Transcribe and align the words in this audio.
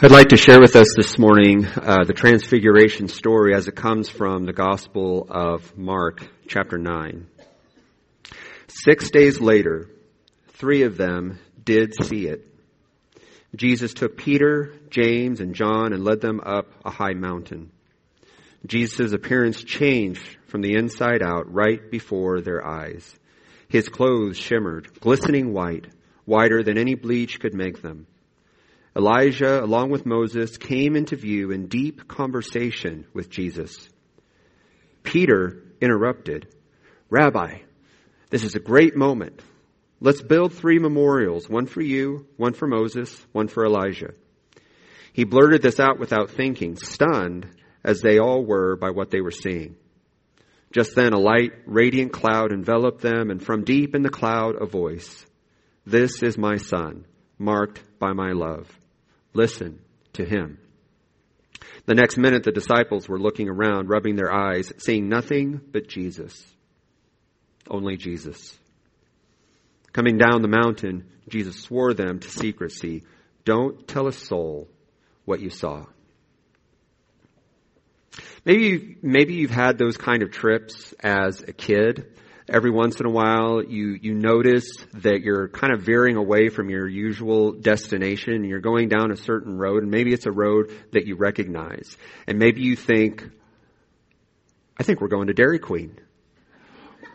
I'd 0.00 0.12
like 0.12 0.28
to 0.28 0.36
share 0.36 0.60
with 0.60 0.76
us 0.76 0.94
this 0.96 1.18
morning 1.18 1.66
uh, 1.66 2.04
the 2.04 2.12
Transfiguration 2.12 3.08
story 3.08 3.52
as 3.52 3.66
it 3.66 3.74
comes 3.74 4.08
from 4.08 4.44
the 4.44 4.52
Gospel 4.52 5.26
of 5.28 5.76
Mark, 5.76 6.24
chapter 6.46 6.78
9. 6.78 7.26
Six 8.68 9.10
days 9.10 9.40
later, 9.40 9.90
three 10.50 10.82
of 10.82 10.96
them 10.96 11.40
did 11.64 11.94
see 12.04 12.28
it. 12.28 12.46
Jesus 13.56 13.92
took 13.92 14.16
Peter, 14.16 14.72
James, 14.88 15.40
and 15.40 15.56
John 15.56 15.92
and 15.92 16.04
led 16.04 16.20
them 16.20 16.40
up 16.46 16.68
a 16.84 16.90
high 16.90 17.14
mountain. 17.14 17.72
Jesus' 18.64 19.12
appearance 19.12 19.64
changed 19.64 20.36
from 20.46 20.60
the 20.60 20.74
inside 20.74 21.24
out 21.24 21.52
right 21.52 21.90
before 21.90 22.40
their 22.40 22.64
eyes. 22.64 23.18
His 23.68 23.88
clothes 23.88 24.38
shimmered, 24.38 25.00
glistening 25.00 25.52
white, 25.52 25.88
whiter 26.24 26.62
than 26.62 26.78
any 26.78 26.94
bleach 26.94 27.40
could 27.40 27.52
make 27.52 27.82
them. 27.82 28.06
Elijah, 28.96 29.62
along 29.62 29.90
with 29.90 30.06
Moses, 30.06 30.56
came 30.56 30.96
into 30.96 31.16
view 31.16 31.50
in 31.50 31.68
deep 31.68 32.08
conversation 32.08 33.06
with 33.12 33.30
Jesus. 33.30 33.88
Peter 35.02 35.62
interrupted, 35.80 36.48
Rabbi, 37.10 37.60
this 38.30 38.44
is 38.44 38.54
a 38.54 38.60
great 38.60 38.96
moment. 38.96 39.40
Let's 40.00 40.22
build 40.22 40.52
three 40.52 40.78
memorials, 40.78 41.48
one 41.48 41.66
for 41.66 41.80
you, 41.80 42.26
one 42.36 42.52
for 42.52 42.66
Moses, 42.66 43.24
one 43.32 43.48
for 43.48 43.64
Elijah. 43.64 44.12
He 45.12 45.24
blurted 45.24 45.62
this 45.62 45.80
out 45.80 45.98
without 45.98 46.30
thinking, 46.30 46.76
stunned 46.76 47.48
as 47.82 48.00
they 48.00 48.18
all 48.18 48.44
were 48.44 48.76
by 48.76 48.90
what 48.90 49.10
they 49.10 49.20
were 49.20 49.30
seeing. 49.30 49.76
Just 50.70 50.94
then 50.94 51.14
a 51.14 51.18
light, 51.18 51.52
radiant 51.66 52.12
cloud 52.12 52.52
enveloped 52.52 53.00
them, 53.00 53.30
and 53.30 53.42
from 53.42 53.64
deep 53.64 53.94
in 53.94 54.02
the 54.02 54.10
cloud 54.10 54.54
a 54.60 54.66
voice. 54.66 55.24
This 55.86 56.22
is 56.22 56.36
my 56.36 56.56
son, 56.56 57.06
marked 57.38 57.82
by 57.98 58.12
my 58.12 58.32
love. 58.32 58.68
Listen 59.32 59.80
to 60.14 60.24
him. 60.24 60.58
The 61.86 61.94
next 61.94 62.16
minute, 62.16 62.44
the 62.44 62.52
disciples 62.52 63.08
were 63.08 63.18
looking 63.18 63.48
around, 63.48 63.88
rubbing 63.88 64.16
their 64.16 64.32
eyes, 64.32 64.72
seeing 64.78 65.08
nothing 65.08 65.60
but 65.72 65.88
Jesus. 65.88 66.44
Only 67.68 67.96
Jesus. 67.96 68.58
Coming 69.92 70.18
down 70.18 70.42
the 70.42 70.48
mountain, 70.48 71.06
Jesus 71.28 71.60
swore 71.60 71.94
them 71.94 72.20
to 72.20 72.28
secrecy 72.28 73.04
Don't 73.44 73.86
tell 73.88 74.06
a 74.06 74.12
soul 74.12 74.68
what 75.24 75.40
you 75.40 75.50
saw. 75.50 75.86
Maybe, 78.44 78.96
maybe 79.02 79.34
you've 79.34 79.50
had 79.50 79.78
those 79.78 79.96
kind 79.96 80.22
of 80.22 80.30
trips 80.30 80.94
as 81.00 81.42
a 81.42 81.52
kid 81.52 82.06
every 82.48 82.70
once 82.70 82.98
in 83.00 83.06
a 83.06 83.10
while 83.10 83.62
you, 83.62 83.98
you 84.00 84.14
notice 84.14 84.66
that 84.94 85.20
you're 85.22 85.48
kind 85.48 85.72
of 85.72 85.82
veering 85.82 86.16
away 86.16 86.48
from 86.48 86.70
your 86.70 86.88
usual 86.88 87.52
destination 87.52 88.44
you're 88.44 88.60
going 88.60 88.88
down 88.88 89.12
a 89.12 89.16
certain 89.16 89.56
road 89.58 89.82
and 89.82 89.90
maybe 89.90 90.12
it's 90.12 90.26
a 90.26 90.32
road 90.32 90.72
that 90.92 91.06
you 91.06 91.16
recognize. 91.16 91.96
And 92.26 92.38
maybe 92.38 92.62
you 92.62 92.76
think, 92.76 93.28
I 94.78 94.82
think 94.82 95.00
we're 95.00 95.08
going 95.08 95.26
to 95.26 95.34
Dairy 95.34 95.58
Queen. 95.58 95.98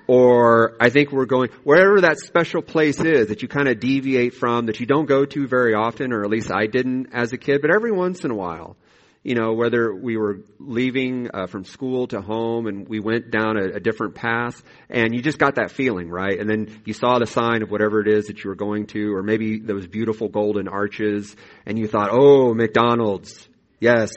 Or 0.05 0.75
I 0.81 0.89
think 0.89 1.11
we're 1.11 1.25
going, 1.25 1.49
wherever 1.63 2.01
that 2.01 2.19
special 2.19 2.61
place 2.61 2.99
is 2.99 3.29
that 3.29 3.41
you 3.41 3.47
kind 3.47 3.69
of 3.69 3.79
deviate 3.79 4.33
from, 4.33 4.65
that 4.65 4.79
you 4.81 4.85
don't 4.85 5.05
go 5.05 5.23
to 5.25 5.47
very 5.47 5.73
often, 5.73 6.11
or 6.11 6.23
at 6.23 6.29
least 6.29 6.51
I 6.51 6.67
didn't 6.67 7.13
as 7.13 7.31
a 7.31 7.37
kid, 7.37 7.61
but 7.61 7.71
every 7.73 7.91
once 7.91 8.25
in 8.25 8.31
a 8.31 8.35
while 8.35 8.75
you 9.23 9.35
know, 9.35 9.53
whether 9.53 9.95
we 9.95 10.17
were 10.17 10.41
leaving 10.59 11.29
uh, 11.33 11.47
from 11.47 11.63
school 11.63 12.07
to 12.07 12.21
home 12.21 12.67
and 12.67 12.87
we 12.87 12.99
went 12.99 13.31
down 13.31 13.57
a, 13.57 13.75
a, 13.75 13.79
different 13.79 14.15
path 14.15 14.61
and 14.89 15.15
you 15.15 15.21
just 15.21 15.39
got 15.39 15.55
that 15.55 15.71
feeling, 15.71 16.09
right? 16.09 16.37
And 16.37 16.49
then 16.49 16.81
you 16.83 16.93
saw 16.93 17.19
the 17.19 17.25
sign 17.25 17.63
of 17.63 17.71
whatever 17.71 18.01
it 18.01 18.09
is 18.09 18.27
that 18.27 18.43
you 18.43 18.49
were 18.49 18.55
going 18.55 18.87
to, 18.87 19.15
or 19.15 19.23
maybe 19.23 19.59
those 19.59 19.87
beautiful 19.87 20.27
golden 20.27 20.67
arches 20.67 21.35
and 21.65 21.79
you 21.79 21.87
thought, 21.87 22.09
oh, 22.11 22.53
McDonald's. 22.53 23.47
Yes. 23.79 24.11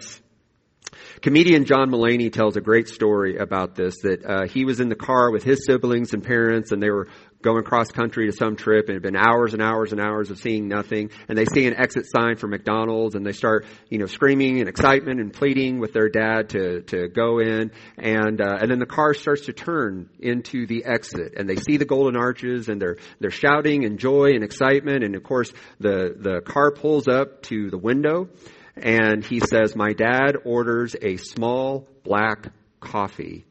Comedian 1.22 1.66
John 1.66 1.90
Mulaney 1.90 2.32
tells 2.32 2.56
a 2.56 2.60
great 2.60 2.88
story 2.88 3.36
about 3.36 3.76
this, 3.76 3.94
that 4.02 4.24
uh, 4.24 4.46
he 4.48 4.64
was 4.64 4.80
in 4.80 4.88
the 4.88 4.96
car 4.96 5.30
with 5.30 5.44
his 5.44 5.64
siblings 5.66 6.14
and 6.14 6.22
parents 6.22 6.72
and 6.72 6.82
they 6.82 6.90
were 6.90 7.08
going 7.46 7.62
cross 7.62 7.92
country 7.92 8.26
to 8.26 8.32
some 8.32 8.56
trip 8.56 8.88
and 8.88 8.96
it 8.96 9.02
been 9.02 9.14
hours 9.14 9.54
and 9.54 9.62
hours 9.62 9.92
and 9.92 10.00
hours 10.00 10.32
of 10.32 10.38
seeing 10.38 10.66
nothing. 10.66 11.10
And 11.28 11.38
they 11.38 11.44
see 11.44 11.64
an 11.68 11.76
exit 11.76 12.06
sign 12.06 12.34
for 12.36 12.48
McDonald's 12.48 13.14
and 13.14 13.24
they 13.24 13.32
start, 13.32 13.66
you 13.88 13.98
know, 13.98 14.06
screaming 14.06 14.58
in 14.58 14.66
excitement 14.66 15.20
and 15.20 15.32
pleading 15.32 15.78
with 15.78 15.92
their 15.92 16.08
dad 16.08 16.48
to, 16.50 16.82
to 16.82 17.06
go 17.06 17.38
in. 17.38 17.70
And, 17.98 18.40
uh, 18.40 18.58
and 18.60 18.68
then 18.68 18.80
the 18.80 18.86
car 18.86 19.14
starts 19.14 19.46
to 19.46 19.52
turn 19.52 20.10
into 20.18 20.66
the 20.66 20.84
exit 20.84 21.34
and 21.36 21.48
they 21.48 21.54
see 21.54 21.76
the 21.76 21.84
golden 21.84 22.16
arches 22.16 22.68
and 22.68 22.82
they're, 22.82 22.96
they're 23.20 23.30
shouting 23.30 23.84
in 23.84 23.96
joy 23.96 24.32
and 24.34 24.42
excitement. 24.42 25.04
And 25.04 25.14
of 25.14 25.22
course 25.22 25.52
the, 25.78 26.16
the 26.18 26.40
car 26.40 26.72
pulls 26.72 27.06
up 27.06 27.42
to 27.42 27.70
the 27.70 27.78
window 27.78 28.28
and 28.76 29.24
he 29.24 29.38
says, 29.38 29.76
my 29.76 29.92
dad 29.92 30.32
orders 30.44 30.96
a 31.00 31.16
small 31.16 31.86
black 32.02 32.48
coffee. 32.80 33.44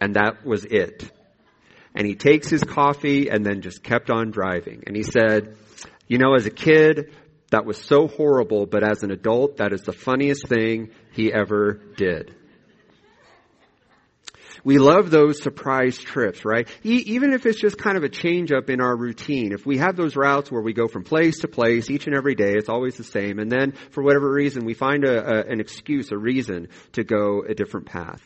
And 0.00 0.16
that 0.16 0.46
was 0.46 0.64
it. 0.64 1.12
And 1.94 2.06
he 2.06 2.14
takes 2.14 2.48
his 2.48 2.62
coffee 2.62 3.28
and 3.28 3.44
then 3.44 3.62
just 3.62 3.82
kept 3.82 4.10
on 4.10 4.30
driving. 4.30 4.84
And 4.86 4.96
he 4.96 5.02
said, 5.02 5.56
you 6.06 6.18
know, 6.18 6.34
as 6.34 6.46
a 6.46 6.50
kid, 6.50 7.12
that 7.50 7.64
was 7.64 7.78
so 7.78 8.06
horrible, 8.06 8.66
but 8.66 8.82
as 8.82 9.02
an 9.02 9.10
adult, 9.10 9.56
that 9.56 9.72
is 9.72 9.82
the 9.82 9.92
funniest 9.92 10.46
thing 10.46 10.90
he 11.12 11.32
ever 11.32 11.80
did. 11.96 12.34
We 14.62 14.78
love 14.78 15.10
those 15.10 15.42
surprise 15.42 15.98
trips, 15.98 16.44
right? 16.44 16.68
E- 16.84 17.02
even 17.06 17.32
if 17.32 17.46
it's 17.46 17.58
just 17.58 17.78
kind 17.78 17.96
of 17.96 18.04
a 18.04 18.08
change 18.08 18.52
up 18.52 18.68
in 18.68 18.80
our 18.80 18.94
routine. 18.94 19.52
If 19.52 19.64
we 19.64 19.78
have 19.78 19.96
those 19.96 20.16
routes 20.16 20.50
where 20.50 20.60
we 20.60 20.74
go 20.74 20.86
from 20.86 21.02
place 21.02 21.40
to 21.40 21.48
place 21.48 21.88
each 21.90 22.06
and 22.06 22.14
every 22.14 22.34
day, 22.34 22.54
it's 22.54 22.68
always 22.68 22.96
the 22.96 23.04
same. 23.04 23.38
And 23.38 23.50
then 23.50 23.72
for 23.90 24.02
whatever 24.02 24.30
reason, 24.30 24.64
we 24.64 24.74
find 24.74 25.04
a, 25.04 25.38
a, 25.38 25.50
an 25.50 25.60
excuse, 25.60 26.12
a 26.12 26.18
reason 26.18 26.68
to 26.92 27.04
go 27.04 27.42
a 27.48 27.54
different 27.54 27.86
path. 27.86 28.22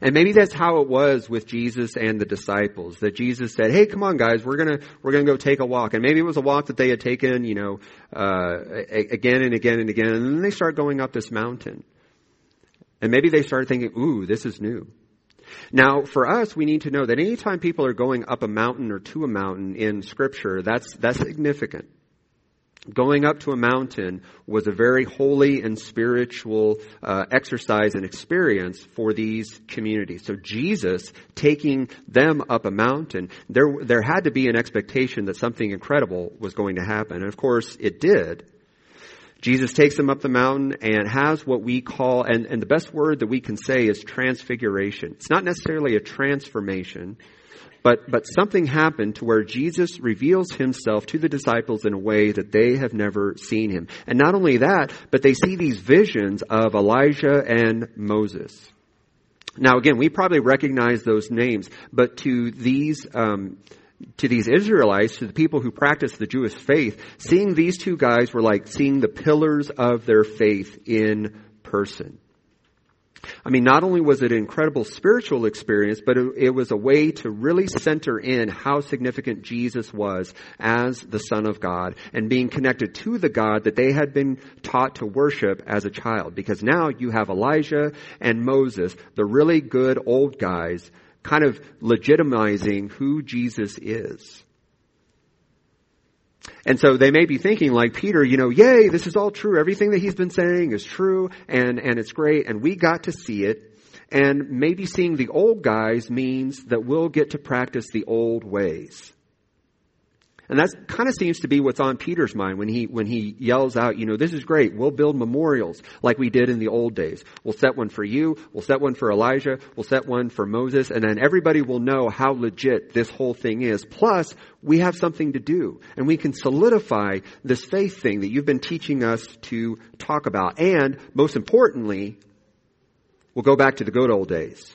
And 0.00 0.14
maybe 0.14 0.32
that's 0.32 0.52
how 0.52 0.80
it 0.80 0.88
was 0.88 1.28
with 1.28 1.46
Jesus 1.46 1.96
and 1.96 2.20
the 2.20 2.24
disciples. 2.24 2.98
That 3.00 3.14
Jesus 3.14 3.54
said, 3.54 3.70
"Hey, 3.70 3.86
come 3.86 4.02
on, 4.02 4.16
guys, 4.16 4.44
we're 4.44 4.56
gonna 4.56 4.78
we're 5.02 5.12
gonna 5.12 5.24
go 5.24 5.36
take 5.36 5.60
a 5.60 5.66
walk." 5.66 5.94
And 5.94 6.02
maybe 6.02 6.20
it 6.20 6.24
was 6.24 6.36
a 6.36 6.42
walk 6.42 6.66
that 6.66 6.76
they 6.76 6.88
had 6.90 7.00
taken, 7.00 7.44
you 7.44 7.54
know, 7.54 7.80
uh, 8.14 8.56
again 8.88 9.42
and 9.42 9.54
again 9.54 9.80
and 9.80 9.90
again. 9.90 10.06
And 10.06 10.24
then 10.24 10.42
they 10.42 10.50
start 10.50 10.76
going 10.76 11.00
up 11.00 11.12
this 11.12 11.30
mountain, 11.30 11.84
and 13.00 13.10
maybe 13.10 13.28
they 13.30 13.42
started 13.42 13.68
thinking, 13.68 13.92
"Ooh, 13.98 14.26
this 14.26 14.46
is 14.46 14.60
new." 14.60 14.86
Now, 15.72 16.04
for 16.04 16.26
us, 16.28 16.56
we 16.56 16.64
need 16.64 16.82
to 16.82 16.90
know 16.90 17.04
that 17.04 17.18
anytime 17.18 17.58
people 17.58 17.84
are 17.84 17.92
going 17.92 18.24
up 18.26 18.42
a 18.42 18.48
mountain 18.48 18.90
or 18.90 19.00
to 19.00 19.24
a 19.24 19.28
mountain 19.28 19.76
in 19.76 20.02
Scripture, 20.02 20.62
that's 20.62 20.94
that's 20.96 21.18
significant. 21.18 21.88
Going 22.92 23.24
up 23.24 23.40
to 23.40 23.52
a 23.52 23.56
mountain 23.56 24.22
was 24.46 24.66
a 24.66 24.72
very 24.72 25.04
holy 25.04 25.62
and 25.62 25.78
spiritual 25.78 26.76
uh, 27.02 27.24
exercise 27.30 27.94
and 27.94 28.04
experience 28.04 28.84
for 28.94 29.14
these 29.14 29.58
communities. 29.68 30.26
So 30.26 30.36
Jesus 30.36 31.10
taking 31.34 31.88
them 32.08 32.42
up 32.50 32.66
a 32.66 32.70
mountain, 32.70 33.30
there 33.48 33.74
there 33.82 34.02
had 34.02 34.24
to 34.24 34.30
be 34.30 34.48
an 34.48 34.56
expectation 34.56 35.24
that 35.26 35.36
something 35.36 35.70
incredible 35.70 36.32
was 36.38 36.52
going 36.52 36.76
to 36.76 36.84
happen, 36.84 37.16
and 37.16 37.28
of 37.28 37.38
course 37.38 37.74
it 37.80 38.00
did. 38.00 38.50
Jesus 39.40 39.72
takes 39.72 39.96
them 39.96 40.08
up 40.08 40.20
the 40.20 40.28
mountain 40.28 40.76
and 40.80 41.08
has 41.08 41.46
what 41.46 41.62
we 41.62 41.80
call, 41.80 42.22
and, 42.22 42.46
and 42.46 42.60
the 42.62 42.66
best 42.66 42.94
word 42.94 43.20
that 43.20 43.26
we 43.28 43.40
can 43.40 43.56
say 43.56 43.86
is 43.86 44.02
transfiguration. 44.02 45.12
It's 45.12 45.30
not 45.30 45.44
necessarily 45.44 45.96
a 45.96 46.00
transformation. 46.00 47.18
But, 47.84 48.10
but 48.10 48.24
something 48.24 48.66
happened 48.66 49.16
to 49.16 49.26
where 49.26 49.44
Jesus 49.44 50.00
reveals 50.00 50.50
himself 50.50 51.04
to 51.06 51.18
the 51.18 51.28
disciples 51.28 51.84
in 51.84 51.92
a 51.92 51.98
way 51.98 52.32
that 52.32 52.50
they 52.50 52.78
have 52.78 52.94
never 52.94 53.34
seen 53.36 53.70
him. 53.70 53.88
And 54.06 54.18
not 54.18 54.34
only 54.34 54.56
that, 54.56 54.90
but 55.10 55.20
they 55.20 55.34
see 55.34 55.56
these 55.56 55.78
visions 55.78 56.42
of 56.42 56.74
Elijah 56.74 57.44
and 57.46 57.88
Moses. 57.94 58.58
Now 59.58 59.76
again, 59.76 59.98
we 59.98 60.08
probably 60.08 60.40
recognize 60.40 61.02
those 61.02 61.30
names, 61.30 61.68
but 61.92 62.16
to 62.18 62.50
these, 62.52 63.06
um, 63.14 63.58
to 64.16 64.28
these 64.28 64.48
Israelites, 64.48 65.18
to 65.18 65.26
the 65.26 65.34
people 65.34 65.60
who 65.60 65.70
practice 65.70 66.16
the 66.16 66.26
Jewish 66.26 66.54
faith, 66.54 66.98
seeing 67.18 67.52
these 67.52 67.76
two 67.76 67.98
guys 67.98 68.32
were 68.32 68.42
like 68.42 68.66
seeing 68.66 69.00
the 69.00 69.08
pillars 69.08 69.68
of 69.68 70.06
their 70.06 70.24
faith 70.24 70.88
in 70.88 71.38
person. 71.62 72.18
I 73.44 73.50
mean, 73.50 73.64
not 73.64 73.84
only 73.84 74.00
was 74.00 74.22
it 74.22 74.32
an 74.32 74.38
incredible 74.38 74.84
spiritual 74.84 75.46
experience, 75.46 76.00
but 76.04 76.16
it, 76.16 76.32
it, 76.36 76.50
was 76.50 76.70
a 76.70 76.76
way 76.76 77.12
to 77.12 77.30
really 77.30 77.66
center 77.66 78.18
in 78.18 78.48
how 78.48 78.80
significant 78.80 79.42
Jesus 79.42 79.92
was 79.92 80.32
as 80.58 81.00
the 81.00 81.18
Son 81.18 81.46
of 81.46 81.60
God 81.60 81.96
and 82.12 82.28
being 82.28 82.48
connected 82.48 82.94
to 82.96 83.18
the 83.18 83.28
God 83.28 83.64
that 83.64 83.76
they 83.76 83.92
had 83.92 84.12
been 84.12 84.38
taught 84.62 84.96
to 84.96 85.06
worship 85.06 85.62
as 85.66 85.84
a 85.84 85.90
child. 85.90 86.34
Because 86.34 86.62
now 86.62 86.88
you 86.88 87.10
have 87.10 87.28
Elijah 87.28 87.92
and 88.20 88.44
Moses, 88.44 88.94
the 89.14 89.24
really 89.24 89.60
good 89.60 89.98
old 90.06 90.38
guys, 90.38 90.90
kind 91.22 91.44
of 91.44 91.60
legitimizing 91.80 92.90
who 92.90 93.22
Jesus 93.22 93.78
is. 93.78 94.44
And 96.66 96.78
so 96.78 96.96
they 96.96 97.10
may 97.10 97.26
be 97.26 97.38
thinking 97.38 97.72
like 97.72 97.94
Peter, 97.94 98.22
you 98.24 98.36
know, 98.36 98.48
yay, 98.48 98.88
this 98.88 99.06
is 99.06 99.16
all 99.16 99.30
true. 99.30 99.58
Everything 99.58 99.90
that 99.90 100.00
he's 100.00 100.14
been 100.14 100.30
saying 100.30 100.72
is 100.72 100.84
true 100.84 101.30
and, 101.48 101.78
and 101.78 101.98
it's 101.98 102.12
great 102.12 102.48
and 102.48 102.62
we 102.62 102.76
got 102.76 103.04
to 103.04 103.12
see 103.12 103.44
it. 103.44 103.70
And 104.10 104.50
maybe 104.50 104.86
seeing 104.86 105.16
the 105.16 105.28
old 105.28 105.62
guys 105.62 106.10
means 106.10 106.64
that 106.66 106.84
we'll 106.84 107.08
get 107.08 107.30
to 107.30 107.38
practice 107.38 107.86
the 107.92 108.04
old 108.04 108.44
ways. 108.44 109.12
And 110.48 110.58
that 110.58 110.88
kind 110.88 111.08
of 111.08 111.14
seems 111.14 111.40
to 111.40 111.48
be 111.48 111.60
what's 111.60 111.80
on 111.80 111.96
Peter's 111.96 112.34
mind 112.34 112.58
when 112.58 112.68
he, 112.68 112.86
when 112.86 113.06
he 113.06 113.34
yells 113.38 113.76
out, 113.76 113.98
you 113.98 114.04
know, 114.04 114.16
this 114.16 114.32
is 114.32 114.44
great. 114.44 114.74
We'll 114.74 114.90
build 114.90 115.16
memorials 115.16 115.82
like 116.02 116.18
we 116.18 116.28
did 116.28 116.48
in 116.50 116.58
the 116.58 116.68
old 116.68 116.94
days. 116.94 117.24
We'll 117.42 117.54
set 117.54 117.76
one 117.76 117.88
for 117.88 118.04
you. 118.04 118.36
We'll 118.52 118.62
set 118.62 118.80
one 118.80 118.94
for 118.94 119.10
Elijah. 119.10 119.58
We'll 119.74 119.84
set 119.84 120.06
one 120.06 120.28
for 120.28 120.44
Moses. 120.44 120.90
And 120.90 121.02
then 121.02 121.18
everybody 121.18 121.62
will 121.62 121.80
know 121.80 122.08
how 122.10 122.32
legit 122.32 122.92
this 122.92 123.08
whole 123.08 123.34
thing 123.34 123.62
is. 123.62 123.84
Plus, 123.84 124.34
we 124.62 124.80
have 124.80 124.96
something 124.96 125.32
to 125.32 125.40
do. 125.40 125.80
And 125.96 126.06
we 126.06 126.16
can 126.16 126.34
solidify 126.34 127.20
this 127.42 127.64
faith 127.64 128.00
thing 128.00 128.20
that 128.20 128.30
you've 128.30 128.46
been 128.46 128.60
teaching 128.60 129.02
us 129.02 129.26
to 129.42 129.78
talk 129.98 130.26
about. 130.26 130.60
And 130.60 130.98
most 131.14 131.36
importantly, 131.36 132.18
we'll 133.34 133.42
go 133.44 133.56
back 133.56 133.76
to 133.76 133.84
the 133.84 133.90
good 133.90 134.10
old 134.10 134.28
days. 134.28 134.74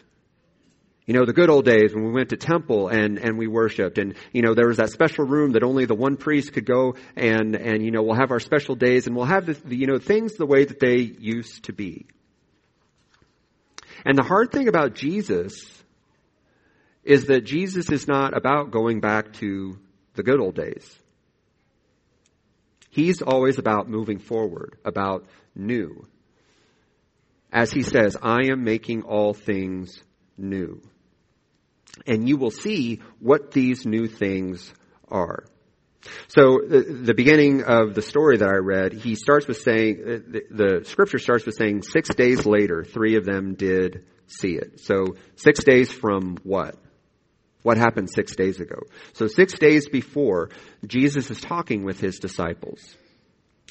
You 1.09 1.15
know, 1.15 1.25
the 1.25 1.33
good 1.33 1.49
old 1.49 1.65
days 1.65 1.91
when 1.91 2.05
we 2.05 2.11
went 2.11 2.29
to 2.29 2.37
temple 2.37 2.87
and, 2.87 3.17
and 3.17 3.35
we 3.35 3.47
worshiped 3.47 3.97
and, 3.97 4.13
you 4.31 4.43
know, 4.43 4.53
there 4.53 4.67
was 4.67 4.77
that 4.77 4.91
special 4.91 5.25
room 5.25 5.53
that 5.53 5.63
only 5.63 5.85
the 5.85 5.95
one 5.95 6.17
priest 6.17 6.53
could 6.53 6.67
go 6.67 6.97
and, 7.15 7.55
and, 7.55 7.83
you 7.83 7.89
know, 7.89 8.03
we'll 8.03 8.19
have 8.19 8.29
our 8.29 8.39
special 8.39 8.75
days 8.75 9.07
and 9.07 9.15
we'll 9.15 9.25
have 9.25 9.47
the, 9.47 9.53
the, 9.53 9.75
you 9.75 9.87
know, 9.87 9.97
things 9.97 10.35
the 10.35 10.45
way 10.45 10.65
that 10.65 10.79
they 10.79 10.97
used 10.97 11.63
to 11.63 11.73
be. 11.73 12.05
And 14.05 14.15
the 14.15 14.21
hard 14.21 14.51
thing 14.51 14.67
about 14.67 14.93
Jesus 14.93 15.65
is 17.03 17.25
that 17.25 17.41
Jesus 17.41 17.89
is 17.89 18.07
not 18.07 18.37
about 18.37 18.69
going 18.69 18.99
back 18.99 19.33
to 19.39 19.79
the 20.13 20.21
good 20.21 20.39
old 20.39 20.53
days. 20.53 20.87
He's 22.91 23.23
always 23.23 23.57
about 23.57 23.89
moving 23.89 24.19
forward, 24.19 24.77
about 24.85 25.25
new. 25.55 26.05
As 27.51 27.71
he 27.71 27.81
says, 27.81 28.15
I 28.21 28.51
am 28.51 28.63
making 28.63 29.01
all 29.01 29.33
things 29.33 30.03
new 30.37 30.83
and 32.05 32.27
you 32.27 32.37
will 32.37 32.51
see 32.51 33.01
what 33.19 33.51
these 33.51 33.85
new 33.85 34.07
things 34.07 34.73
are. 35.09 35.45
So 36.27 36.61
the, 36.65 36.81
the, 36.81 37.13
beginning 37.13 37.63
of 37.63 37.93
the 37.93 38.01
story 38.01 38.37
that 38.37 38.47
I 38.47 38.57
read, 38.57 38.93
he 38.93 39.15
starts 39.15 39.47
with 39.47 39.57
saying, 39.57 39.99
uh, 40.01 40.31
the, 40.31 40.43
the, 40.49 40.85
scripture 40.85 41.19
starts 41.19 41.45
with 41.45 41.55
saying, 41.55 41.83
six 41.83 42.13
days 42.15 42.45
later, 42.45 42.85
three 42.85 43.17
of 43.17 43.25
them 43.25 43.55
did 43.55 44.05
see 44.27 44.53
it. 44.53 44.79
So 44.79 45.17
six 45.35 45.63
days 45.63 45.91
from 45.91 46.37
what? 46.43 46.77
What 47.63 47.77
happened 47.77 48.09
six 48.09 48.35
days 48.35 48.61
ago? 48.61 48.79
So 49.13 49.27
six 49.27 49.59
days 49.59 49.89
before, 49.89 50.51
Jesus 50.87 51.29
is 51.29 51.41
talking 51.41 51.83
with 51.83 51.99
his 51.99 52.19
disciples. 52.19 52.95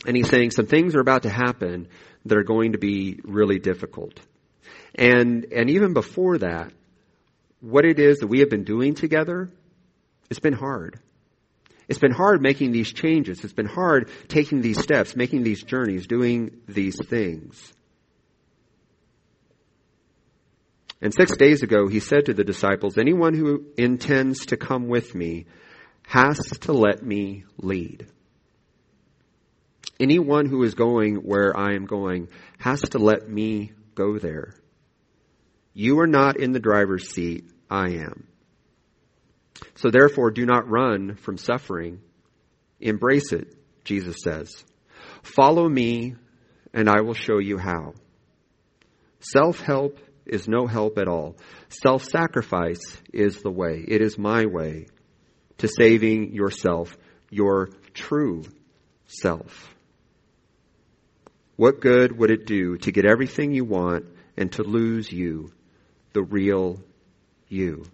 And 0.06 0.14
he's 0.14 0.29
saying 0.29 0.50
some 0.50 0.67
things 0.67 0.94
are 0.94 1.00
about 1.00 1.23
to 1.23 1.31
happen 1.31 1.88
that 2.26 2.37
are 2.37 2.44
going 2.44 2.73
to 2.73 2.79
be 2.79 3.21
really 3.25 3.59
difficult. 3.59 4.21
And, 4.94 5.47
and 5.53 5.71
even 5.71 5.94
before 5.94 6.38
that, 6.38 6.73
what 7.60 7.84
it 7.84 7.99
is 7.99 8.19
that 8.19 8.26
we 8.28 8.40
have 8.40 8.50
been 8.50 8.64
doing 8.64 8.94
together, 8.94 9.50
it's 10.31 10.40
been 10.40 10.52
hard. 10.52 11.00
It's 11.88 11.99
been 11.99 12.12
hard 12.12 12.43
making 12.43 12.72
these 12.72 12.93
changes. 12.93 13.43
It's 13.43 13.55
been 13.55 13.66
hard 13.66 14.10
taking 14.28 14.60
these 14.60 14.78
steps, 14.78 15.16
making 15.16 15.43
these 15.43 15.62
journeys, 15.62 16.06
doing 16.06 16.60
these 16.69 16.96
things. 17.06 17.72
And 21.00 21.14
six 21.14 21.37
days 21.37 21.62
ago, 21.62 21.87
he 21.87 22.00
said 22.00 22.26
to 22.26 22.34
the 22.34 22.44
disciples, 22.44 22.99
anyone 22.99 23.32
who 23.32 23.66
intends 23.76 24.46
to 24.46 24.56
come 24.56 24.88
with 24.88 25.14
me 25.14 25.46
has 26.08 26.38
to 26.61 26.72
let 26.72 27.02
me 27.02 27.44
lead. 27.58 28.06
Anyone 30.00 30.46
who 30.46 30.62
is 30.64 30.75
going 30.75 31.16
where 31.16 31.56
I 31.56 31.75
am 31.75 31.87
going 31.87 32.28
has 32.58 32.81
to 32.81 32.99
let 32.99 33.28
me 33.28 33.72
go 33.94 34.19
there. 34.19 34.54
You 35.80 36.00
are 36.00 36.08
not 36.08 36.40
in 36.40 36.50
the 36.50 36.58
driver's 36.58 37.08
seat, 37.14 37.44
I 37.70 37.90
am. 37.90 38.26
So 39.76 39.92
therefore, 39.92 40.32
do 40.32 40.44
not 40.44 40.69
run 40.69 41.14
from 41.14 41.38
suffering. 41.38 42.00
Embrace 42.80 43.32
it, 43.32 43.54
Jesus 43.84 44.16
says. 44.25 44.64
Follow 45.22 45.69
me, 45.69 46.16
and 46.75 46.88
I 46.88 47.02
will 47.02 47.14
show 47.14 47.38
you 47.38 47.58
how. 47.58 47.94
Self 49.20 49.60
help 49.60 50.00
is 50.26 50.48
no 50.48 50.66
help 50.66 50.98
at 50.98 51.06
all. 51.06 51.36
Self 51.69 52.02
sacrifice 52.02 53.00
is 53.12 53.40
the 53.42 53.52
way. 53.52 53.84
It 53.86 54.02
is 54.02 54.19
my 54.19 54.46
way 54.46 54.88
to 55.58 55.69
saving 55.69 56.34
yourself, 56.34 56.98
your 57.30 57.69
true 57.94 58.42
self. 59.06 59.72
What 61.54 61.80
good 61.80 62.19
would 62.19 62.32
it 62.32 62.46
do 62.46 62.78
to 62.78 62.90
get 62.90 63.06
everything 63.06 63.52
you 63.52 63.64
want 63.64 64.06
and 64.36 64.50
to 64.54 64.64
lose 64.64 65.12
you? 65.12 65.52
The 66.12 66.22
real 66.22 66.81
you. 67.49 67.84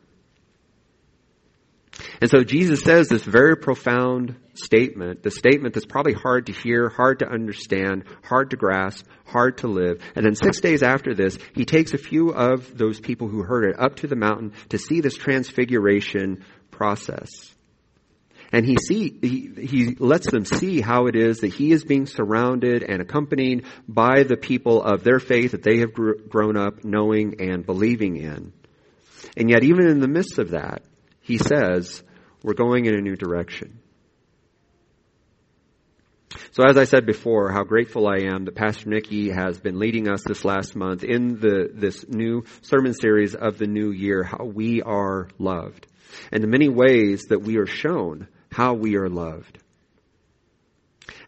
And 2.20 2.30
so 2.30 2.42
Jesus 2.42 2.82
says 2.82 3.08
this 3.08 3.22
very 3.22 3.56
profound 3.56 4.36
statement, 4.54 5.22
the 5.22 5.30
statement 5.30 5.74
that's 5.74 5.86
probably 5.86 6.12
hard 6.12 6.46
to 6.46 6.52
hear, 6.52 6.88
hard 6.88 7.20
to 7.20 7.28
understand, 7.28 8.04
hard 8.24 8.50
to 8.50 8.56
grasp, 8.56 9.06
hard 9.26 9.58
to 9.58 9.68
live. 9.68 10.02
And 10.14 10.24
then 10.24 10.34
six 10.34 10.60
days 10.60 10.82
after 10.82 11.14
this, 11.14 11.38
he 11.54 11.64
takes 11.64 11.94
a 11.94 11.98
few 11.98 12.30
of 12.30 12.76
those 12.76 13.00
people 13.00 13.28
who 13.28 13.42
heard 13.42 13.64
it 13.64 13.78
up 13.78 13.96
to 13.96 14.06
the 14.06 14.16
mountain 14.16 14.52
to 14.70 14.78
see 14.78 15.00
this 15.00 15.16
transfiguration 15.16 16.44
process. 16.70 17.28
And 18.54 18.64
he 18.64 18.76
see, 18.76 19.18
he, 19.20 19.66
he 19.66 19.96
lets 19.98 20.30
them 20.30 20.44
see 20.44 20.80
how 20.80 21.06
it 21.06 21.16
is 21.16 21.38
that 21.38 21.52
he 21.52 21.72
is 21.72 21.82
being 21.84 22.06
surrounded 22.06 22.84
and 22.84 23.02
accompanied 23.02 23.64
by 23.88 24.22
the 24.22 24.36
people 24.36 24.80
of 24.80 25.02
their 25.02 25.18
faith 25.18 25.50
that 25.50 25.64
they 25.64 25.78
have 25.78 25.92
gr- 25.92 26.22
grown 26.28 26.56
up 26.56 26.84
knowing 26.84 27.40
and 27.40 27.66
believing 27.66 28.16
in. 28.16 28.52
And 29.36 29.50
yet 29.50 29.64
even 29.64 29.88
in 29.88 29.98
the 29.98 30.06
midst 30.06 30.38
of 30.38 30.50
that, 30.50 30.84
he 31.20 31.36
says, 31.36 32.04
we're 32.44 32.54
going 32.54 32.86
in 32.86 32.94
a 32.94 33.00
new 33.00 33.16
direction. 33.16 33.80
So 36.52 36.62
as 36.64 36.76
I 36.76 36.84
said 36.84 37.06
before, 37.06 37.50
how 37.50 37.64
grateful 37.64 38.06
I 38.06 38.32
am 38.32 38.44
that 38.44 38.54
Pastor 38.54 38.88
Nikki 38.88 39.30
has 39.30 39.58
been 39.58 39.80
leading 39.80 40.08
us 40.08 40.22
this 40.22 40.44
last 40.44 40.76
month 40.76 41.02
in 41.02 41.40
the, 41.40 41.70
this 41.74 42.06
new 42.08 42.44
sermon 42.62 42.94
series 42.94 43.34
of 43.34 43.58
the 43.58 43.66
new 43.66 43.90
year, 43.90 44.22
how 44.22 44.44
we 44.44 44.80
are 44.80 45.26
loved. 45.40 45.88
And 46.30 46.40
the 46.40 46.46
many 46.46 46.68
ways 46.68 47.24
that 47.30 47.42
we 47.42 47.56
are 47.56 47.66
shown 47.66 48.28
how 48.54 48.74
we 48.74 48.96
are 48.96 49.08
loved. 49.08 49.58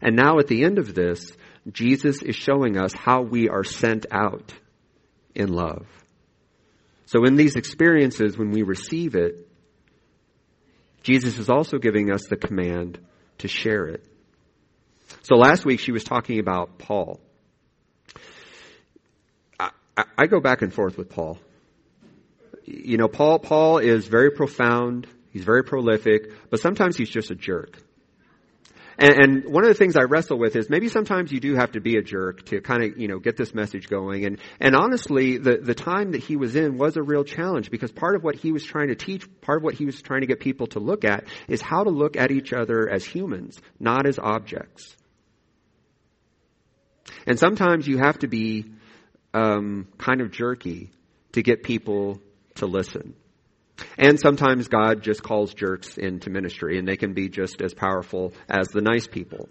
And 0.01 0.15
now 0.15 0.39
at 0.39 0.47
the 0.47 0.63
end 0.63 0.79
of 0.79 0.95
this, 0.95 1.35
Jesus 1.71 2.21
is 2.21 2.35
showing 2.35 2.77
us 2.77 2.93
how 2.93 3.21
we 3.21 3.49
are 3.49 3.63
sent 3.63 4.05
out 4.11 4.53
in 5.35 5.49
love. 5.49 5.85
So 7.05 7.25
in 7.25 7.35
these 7.35 7.55
experiences, 7.55 8.37
when 8.37 8.51
we 8.51 8.63
receive 8.63 9.15
it, 9.15 9.47
Jesus 11.03 11.37
is 11.37 11.49
also 11.49 11.77
giving 11.77 12.11
us 12.11 12.27
the 12.27 12.35
command 12.35 12.99
to 13.39 13.47
share 13.47 13.87
it. 13.87 14.05
So 15.23 15.35
last 15.35 15.65
week 15.65 15.79
she 15.79 15.91
was 15.91 16.03
talking 16.03 16.39
about 16.39 16.77
Paul. 16.77 17.19
I, 19.59 19.71
I, 20.17 20.27
go 20.27 20.39
back 20.39 20.61
and 20.61 20.73
forth 20.73 20.97
with 20.97 21.09
Paul. 21.09 21.39
You 22.65 22.97
know, 22.97 23.07
Paul, 23.07 23.39
Paul 23.39 23.79
is 23.79 24.07
very 24.07 24.31
profound 24.31 25.07
He's 25.37 25.45
very 25.45 25.63
prolific, 25.63 26.49
but 26.49 26.59
sometimes 26.59 26.97
he's 26.97 27.11
just 27.11 27.29
a 27.29 27.35
jerk. 27.35 27.77
And, 28.97 29.45
one 29.45 29.63
of 29.63 29.67
the 29.67 29.75
things 29.75 29.95
I 29.95 30.05
wrestle 30.05 30.39
with 30.39 30.55
is 30.55 30.67
maybe 30.67 30.89
sometimes 30.89 31.31
you 31.31 31.39
do 31.39 31.53
have 31.53 31.73
to 31.73 31.79
be 31.79 31.95
a 31.95 32.01
jerk 32.01 32.43
to 32.47 32.59
kind 32.59 32.83
of, 32.83 32.97
you 32.97 33.07
know, 33.07 33.19
get 33.19 33.37
this 33.37 33.53
message 33.53 33.87
going. 33.87 34.25
And, 34.25 34.39
and 34.59 34.75
honestly, 34.75 35.37
the, 35.37 35.57
the 35.57 35.75
time 35.75 36.13
that 36.13 36.23
he 36.23 36.37
was 36.37 36.55
in 36.55 36.79
was 36.79 36.97
a 36.97 37.03
real 37.03 37.23
challenge 37.23 37.69
because 37.69 37.91
part 37.91 38.15
of 38.15 38.23
what 38.23 38.33
he 38.33 38.51
was 38.51 38.63
trying 38.63 38.87
to 38.87 38.95
teach, 38.95 39.27
part 39.41 39.59
of 39.59 39.63
what 39.63 39.75
he 39.75 39.85
was 39.85 40.01
trying 40.01 40.21
to 40.21 40.27
get 40.27 40.39
people 40.39 40.65
to 40.67 40.79
look 40.79 41.05
at 41.05 41.25
is 41.47 41.61
how 41.61 41.83
to 41.83 41.91
look 41.91 42.17
at 42.17 42.31
each 42.31 42.51
other 42.51 42.89
as 42.89 43.05
humans, 43.05 43.59
not 43.79 44.07
as 44.07 44.17
objects. 44.17 44.95
And 47.27 47.37
sometimes 47.37 47.85
you 47.85 47.99
have 47.99 48.17
to 48.19 48.27
be 48.27 48.65
um, 49.35 49.87
kind 49.99 50.21
of 50.21 50.31
jerky 50.31 50.89
to 51.33 51.43
get 51.43 51.61
people 51.61 52.19
to 52.55 52.65
listen. 52.65 53.13
And 53.97 54.19
sometimes 54.19 54.67
God 54.67 55.03
just 55.03 55.21
calls 55.21 55.53
jerks 55.53 55.97
into 55.97 56.29
ministry, 56.29 56.79
and 56.79 56.87
they 56.87 56.97
can 56.97 57.13
be 57.13 57.29
just 57.29 57.61
as 57.61 57.73
powerful 57.73 58.33
as 58.49 58.69
the 58.69 58.81
nice 58.81 59.07
people. 59.07 59.49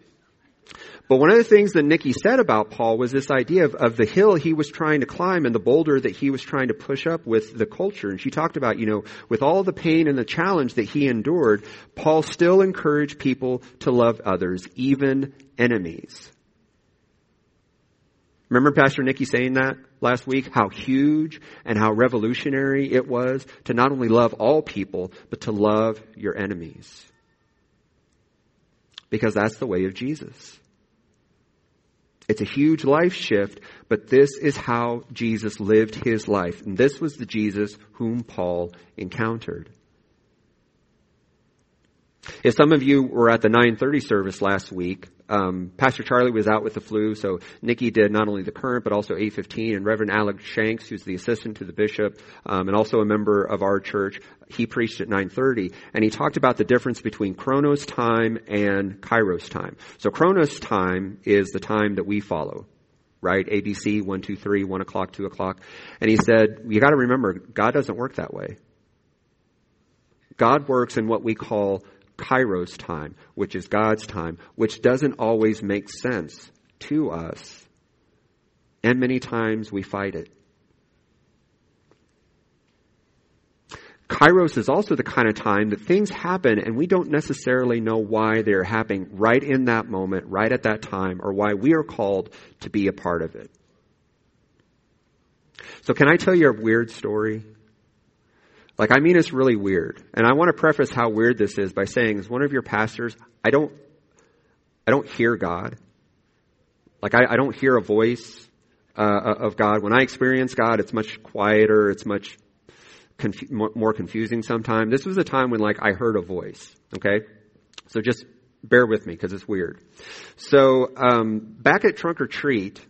But 1.08 1.18
one 1.18 1.30
of 1.30 1.36
the 1.36 1.44
things 1.44 1.74
that 1.74 1.84
Nikki 1.84 2.12
said 2.12 2.40
about 2.40 2.70
Paul 2.70 2.98
was 2.98 3.12
this 3.12 3.30
idea 3.30 3.66
of, 3.66 3.76
of 3.76 3.96
the 3.96 4.04
hill 4.04 4.34
he 4.34 4.52
was 4.52 4.68
trying 4.68 5.00
to 5.00 5.06
climb 5.06 5.46
and 5.46 5.54
the 5.54 5.60
boulder 5.60 6.00
that 6.00 6.16
he 6.16 6.30
was 6.30 6.42
trying 6.42 6.68
to 6.68 6.74
push 6.74 7.06
up 7.06 7.24
with 7.24 7.56
the 7.56 7.66
culture. 7.66 8.08
And 8.08 8.20
she 8.20 8.30
talked 8.30 8.56
about, 8.56 8.80
you 8.80 8.86
know, 8.86 9.04
with 9.28 9.42
all 9.42 9.62
the 9.62 9.72
pain 9.72 10.08
and 10.08 10.18
the 10.18 10.24
challenge 10.24 10.74
that 10.74 10.88
he 10.88 11.06
endured, 11.06 11.64
Paul 11.94 12.22
still 12.22 12.60
encouraged 12.60 13.20
people 13.20 13.62
to 13.80 13.92
love 13.92 14.20
others, 14.24 14.66
even 14.74 15.34
enemies. 15.56 16.32
Remember 18.48 18.72
Pastor 18.72 19.04
Nikki 19.04 19.24
saying 19.24 19.54
that 19.54 19.76
last 20.00 20.26
week? 20.26 20.48
How 20.52 20.68
huge 20.68 21.40
and 21.64 21.78
how 21.78 21.92
revolutionary 21.92 22.92
it 22.92 23.06
was 23.06 23.46
to 23.64 23.74
not 23.74 23.92
only 23.92 24.08
love 24.08 24.34
all 24.34 24.62
people, 24.62 25.12
but 25.30 25.42
to 25.42 25.52
love 25.52 26.02
your 26.16 26.36
enemies. 26.36 27.04
Because 29.10 29.34
that's 29.34 29.56
the 29.58 29.66
way 29.66 29.84
of 29.84 29.94
Jesus. 29.94 30.58
It's 32.28 32.40
a 32.40 32.44
huge 32.44 32.84
life 32.84 33.14
shift, 33.14 33.60
but 33.88 34.08
this 34.08 34.36
is 34.36 34.56
how 34.56 35.04
Jesus 35.12 35.60
lived 35.60 35.94
his 35.94 36.26
life. 36.26 36.62
And 36.62 36.76
this 36.76 37.00
was 37.00 37.16
the 37.16 37.26
Jesus 37.26 37.76
whom 37.92 38.24
Paul 38.24 38.72
encountered. 38.96 39.70
If 42.42 42.54
some 42.54 42.72
of 42.72 42.82
you 42.82 43.04
were 43.04 43.30
at 43.30 43.42
the 43.42 43.48
9:30 43.48 44.00
service 44.00 44.42
last 44.42 44.72
week, 44.72 45.06
um, 45.28 45.72
Pastor 45.76 46.02
Charlie 46.02 46.30
was 46.30 46.46
out 46.46 46.62
with 46.62 46.74
the 46.74 46.80
flu, 46.80 47.14
so 47.14 47.40
Nikki 47.62 47.90
did 47.90 48.12
not 48.12 48.28
only 48.28 48.42
the 48.42 48.52
current 48.52 48.84
but 48.84 48.92
also 48.92 49.14
8:15, 49.14 49.76
and 49.76 49.84
Reverend 49.84 50.12
Alex 50.12 50.44
Shanks, 50.44 50.88
who's 50.88 51.02
the 51.02 51.14
assistant 51.14 51.58
to 51.58 51.64
the 51.64 51.72
bishop 51.72 52.20
um, 52.44 52.68
and 52.68 52.76
also 52.76 53.00
a 53.00 53.04
member 53.04 53.42
of 53.42 53.62
our 53.62 53.80
church, 53.80 54.20
he 54.48 54.66
preached 54.66 55.00
at 55.00 55.08
9:30, 55.08 55.72
and 55.94 56.04
he 56.04 56.10
talked 56.10 56.36
about 56.36 56.56
the 56.56 56.64
difference 56.64 57.00
between 57.00 57.34
Chronos 57.34 57.86
time 57.86 58.38
and 58.46 59.00
Kairos 59.00 59.50
time. 59.50 59.76
So 59.98 60.10
Chronos 60.10 60.60
time 60.60 61.18
is 61.24 61.50
the 61.50 61.60
time 61.60 61.96
that 61.96 62.06
we 62.06 62.20
follow, 62.20 62.66
right? 63.20 63.46
ABC, 63.46 64.02
1, 64.02 64.20
2, 64.20 64.36
3, 64.36 64.64
1 64.64 64.80
o'clock, 64.80 65.12
2 65.12 65.26
o'clock. 65.26 65.60
And 66.00 66.10
he 66.10 66.16
said, 66.16 66.60
you 66.68 66.80
gotta 66.80 66.96
remember, 66.96 67.34
God 67.34 67.72
doesn't 67.72 67.96
work 67.96 68.16
that 68.16 68.32
way. 68.32 68.58
God 70.36 70.68
works 70.68 70.96
in 70.96 71.08
what 71.08 71.22
we 71.22 71.34
call 71.34 71.82
kairos 72.16 72.76
time, 72.76 73.14
which 73.34 73.54
is 73.54 73.68
God's 73.68 74.06
time, 74.06 74.38
which 74.54 74.82
doesn't 74.82 75.14
always 75.18 75.62
make 75.62 75.88
sense 75.90 76.50
to 76.80 77.10
us. 77.10 77.64
And 78.82 79.00
many 79.00 79.18
times 79.18 79.72
we 79.72 79.82
fight 79.82 80.14
it. 80.14 80.32
Kairos 84.08 84.56
is 84.56 84.68
also 84.68 84.94
the 84.94 85.02
kind 85.02 85.28
of 85.28 85.34
time 85.34 85.70
that 85.70 85.80
things 85.80 86.10
happen 86.10 86.60
and 86.60 86.76
we 86.76 86.86
don't 86.86 87.10
necessarily 87.10 87.80
know 87.80 87.98
why 87.98 88.42
they're 88.42 88.62
happening 88.62 89.08
right 89.12 89.42
in 89.42 89.64
that 89.64 89.86
moment, 89.86 90.26
right 90.28 90.52
at 90.52 90.62
that 90.62 90.82
time, 90.82 91.20
or 91.22 91.32
why 91.32 91.54
we 91.54 91.74
are 91.74 91.82
called 91.82 92.30
to 92.60 92.70
be 92.70 92.86
a 92.86 92.92
part 92.92 93.22
of 93.22 93.34
it. 93.34 93.50
So 95.82 95.92
can 95.92 96.08
I 96.08 96.16
tell 96.16 96.34
you 96.34 96.48
a 96.48 96.52
weird 96.52 96.90
story? 96.90 97.42
Like, 98.78 98.90
I 98.92 99.00
mean, 99.00 99.16
it's 99.16 99.32
really 99.32 99.56
weird. 99.56 100.02
And 100.12 100.26
I 100.26 100.34
want 100.34 100.48
to 100.48 100.52
preface 100.52 100.90
how 100.90 101.08
weird 101.08 101.38
this 101.38 101.56
is 101.58 101.72
by 101.72 101.84
saying, 101.84 102.18
as 102.18 102.28
one 102.28 102.42
of 102.42 102.52
your 102.52 102.62
pastors, 102.62 103.16
I 103.44 103.50
don't, 103.50 103.72
I 104.86 104.90
don't 104.90 105.08
hear 105.08 105.36
God. 105.36 105.76
Like, 107.00 107.14
I, 107.14 107.20
I 107.30 107.36
don't 107.36 107.56
hear 107.56 107.76
a 107.76 107.82
voice 107.82 108.46
uh, 108.96 109.34
of 109.38 109.56
God. 109.56 109.82
When 109.82 109.92
I 109.92 110.02
experience 110.02 110.54
God, 110.54 110.80
it's 110.80 110.92
much 110.92 111.22
quieter. 111.22 111.90
It's 111.90 112.04
much 112.04 112.36
more 113.50 113.94
confusing 113.94 114.42
sometimes. 114.42 114.90
This 114.90 115.06
was 115.06 115.16
a 115.16 115.24
time 115.24 115.50
when, 115.50 115.60
like, 115.60 115.78
I 115.80 115.92
heard 115.92 116.16
a 116.16 116.22
voice. 116.22 116.74
Okay, 116.94 117.24
so 117.88 118.00
just 118.00 118.26
bear 118.62 118.86
with 118.86 119.06
me 119.06 119.14
because 119.14 119.32
it's 119.32 119.48
weird. 119.48 119.80
So, 120.36 120.88
um, 120.96 121.40
back 121.40 121.84
at 121.84 121.96
Trunk 121.96 122.20
or 122.20 122.26
Treat, 122.26 122.84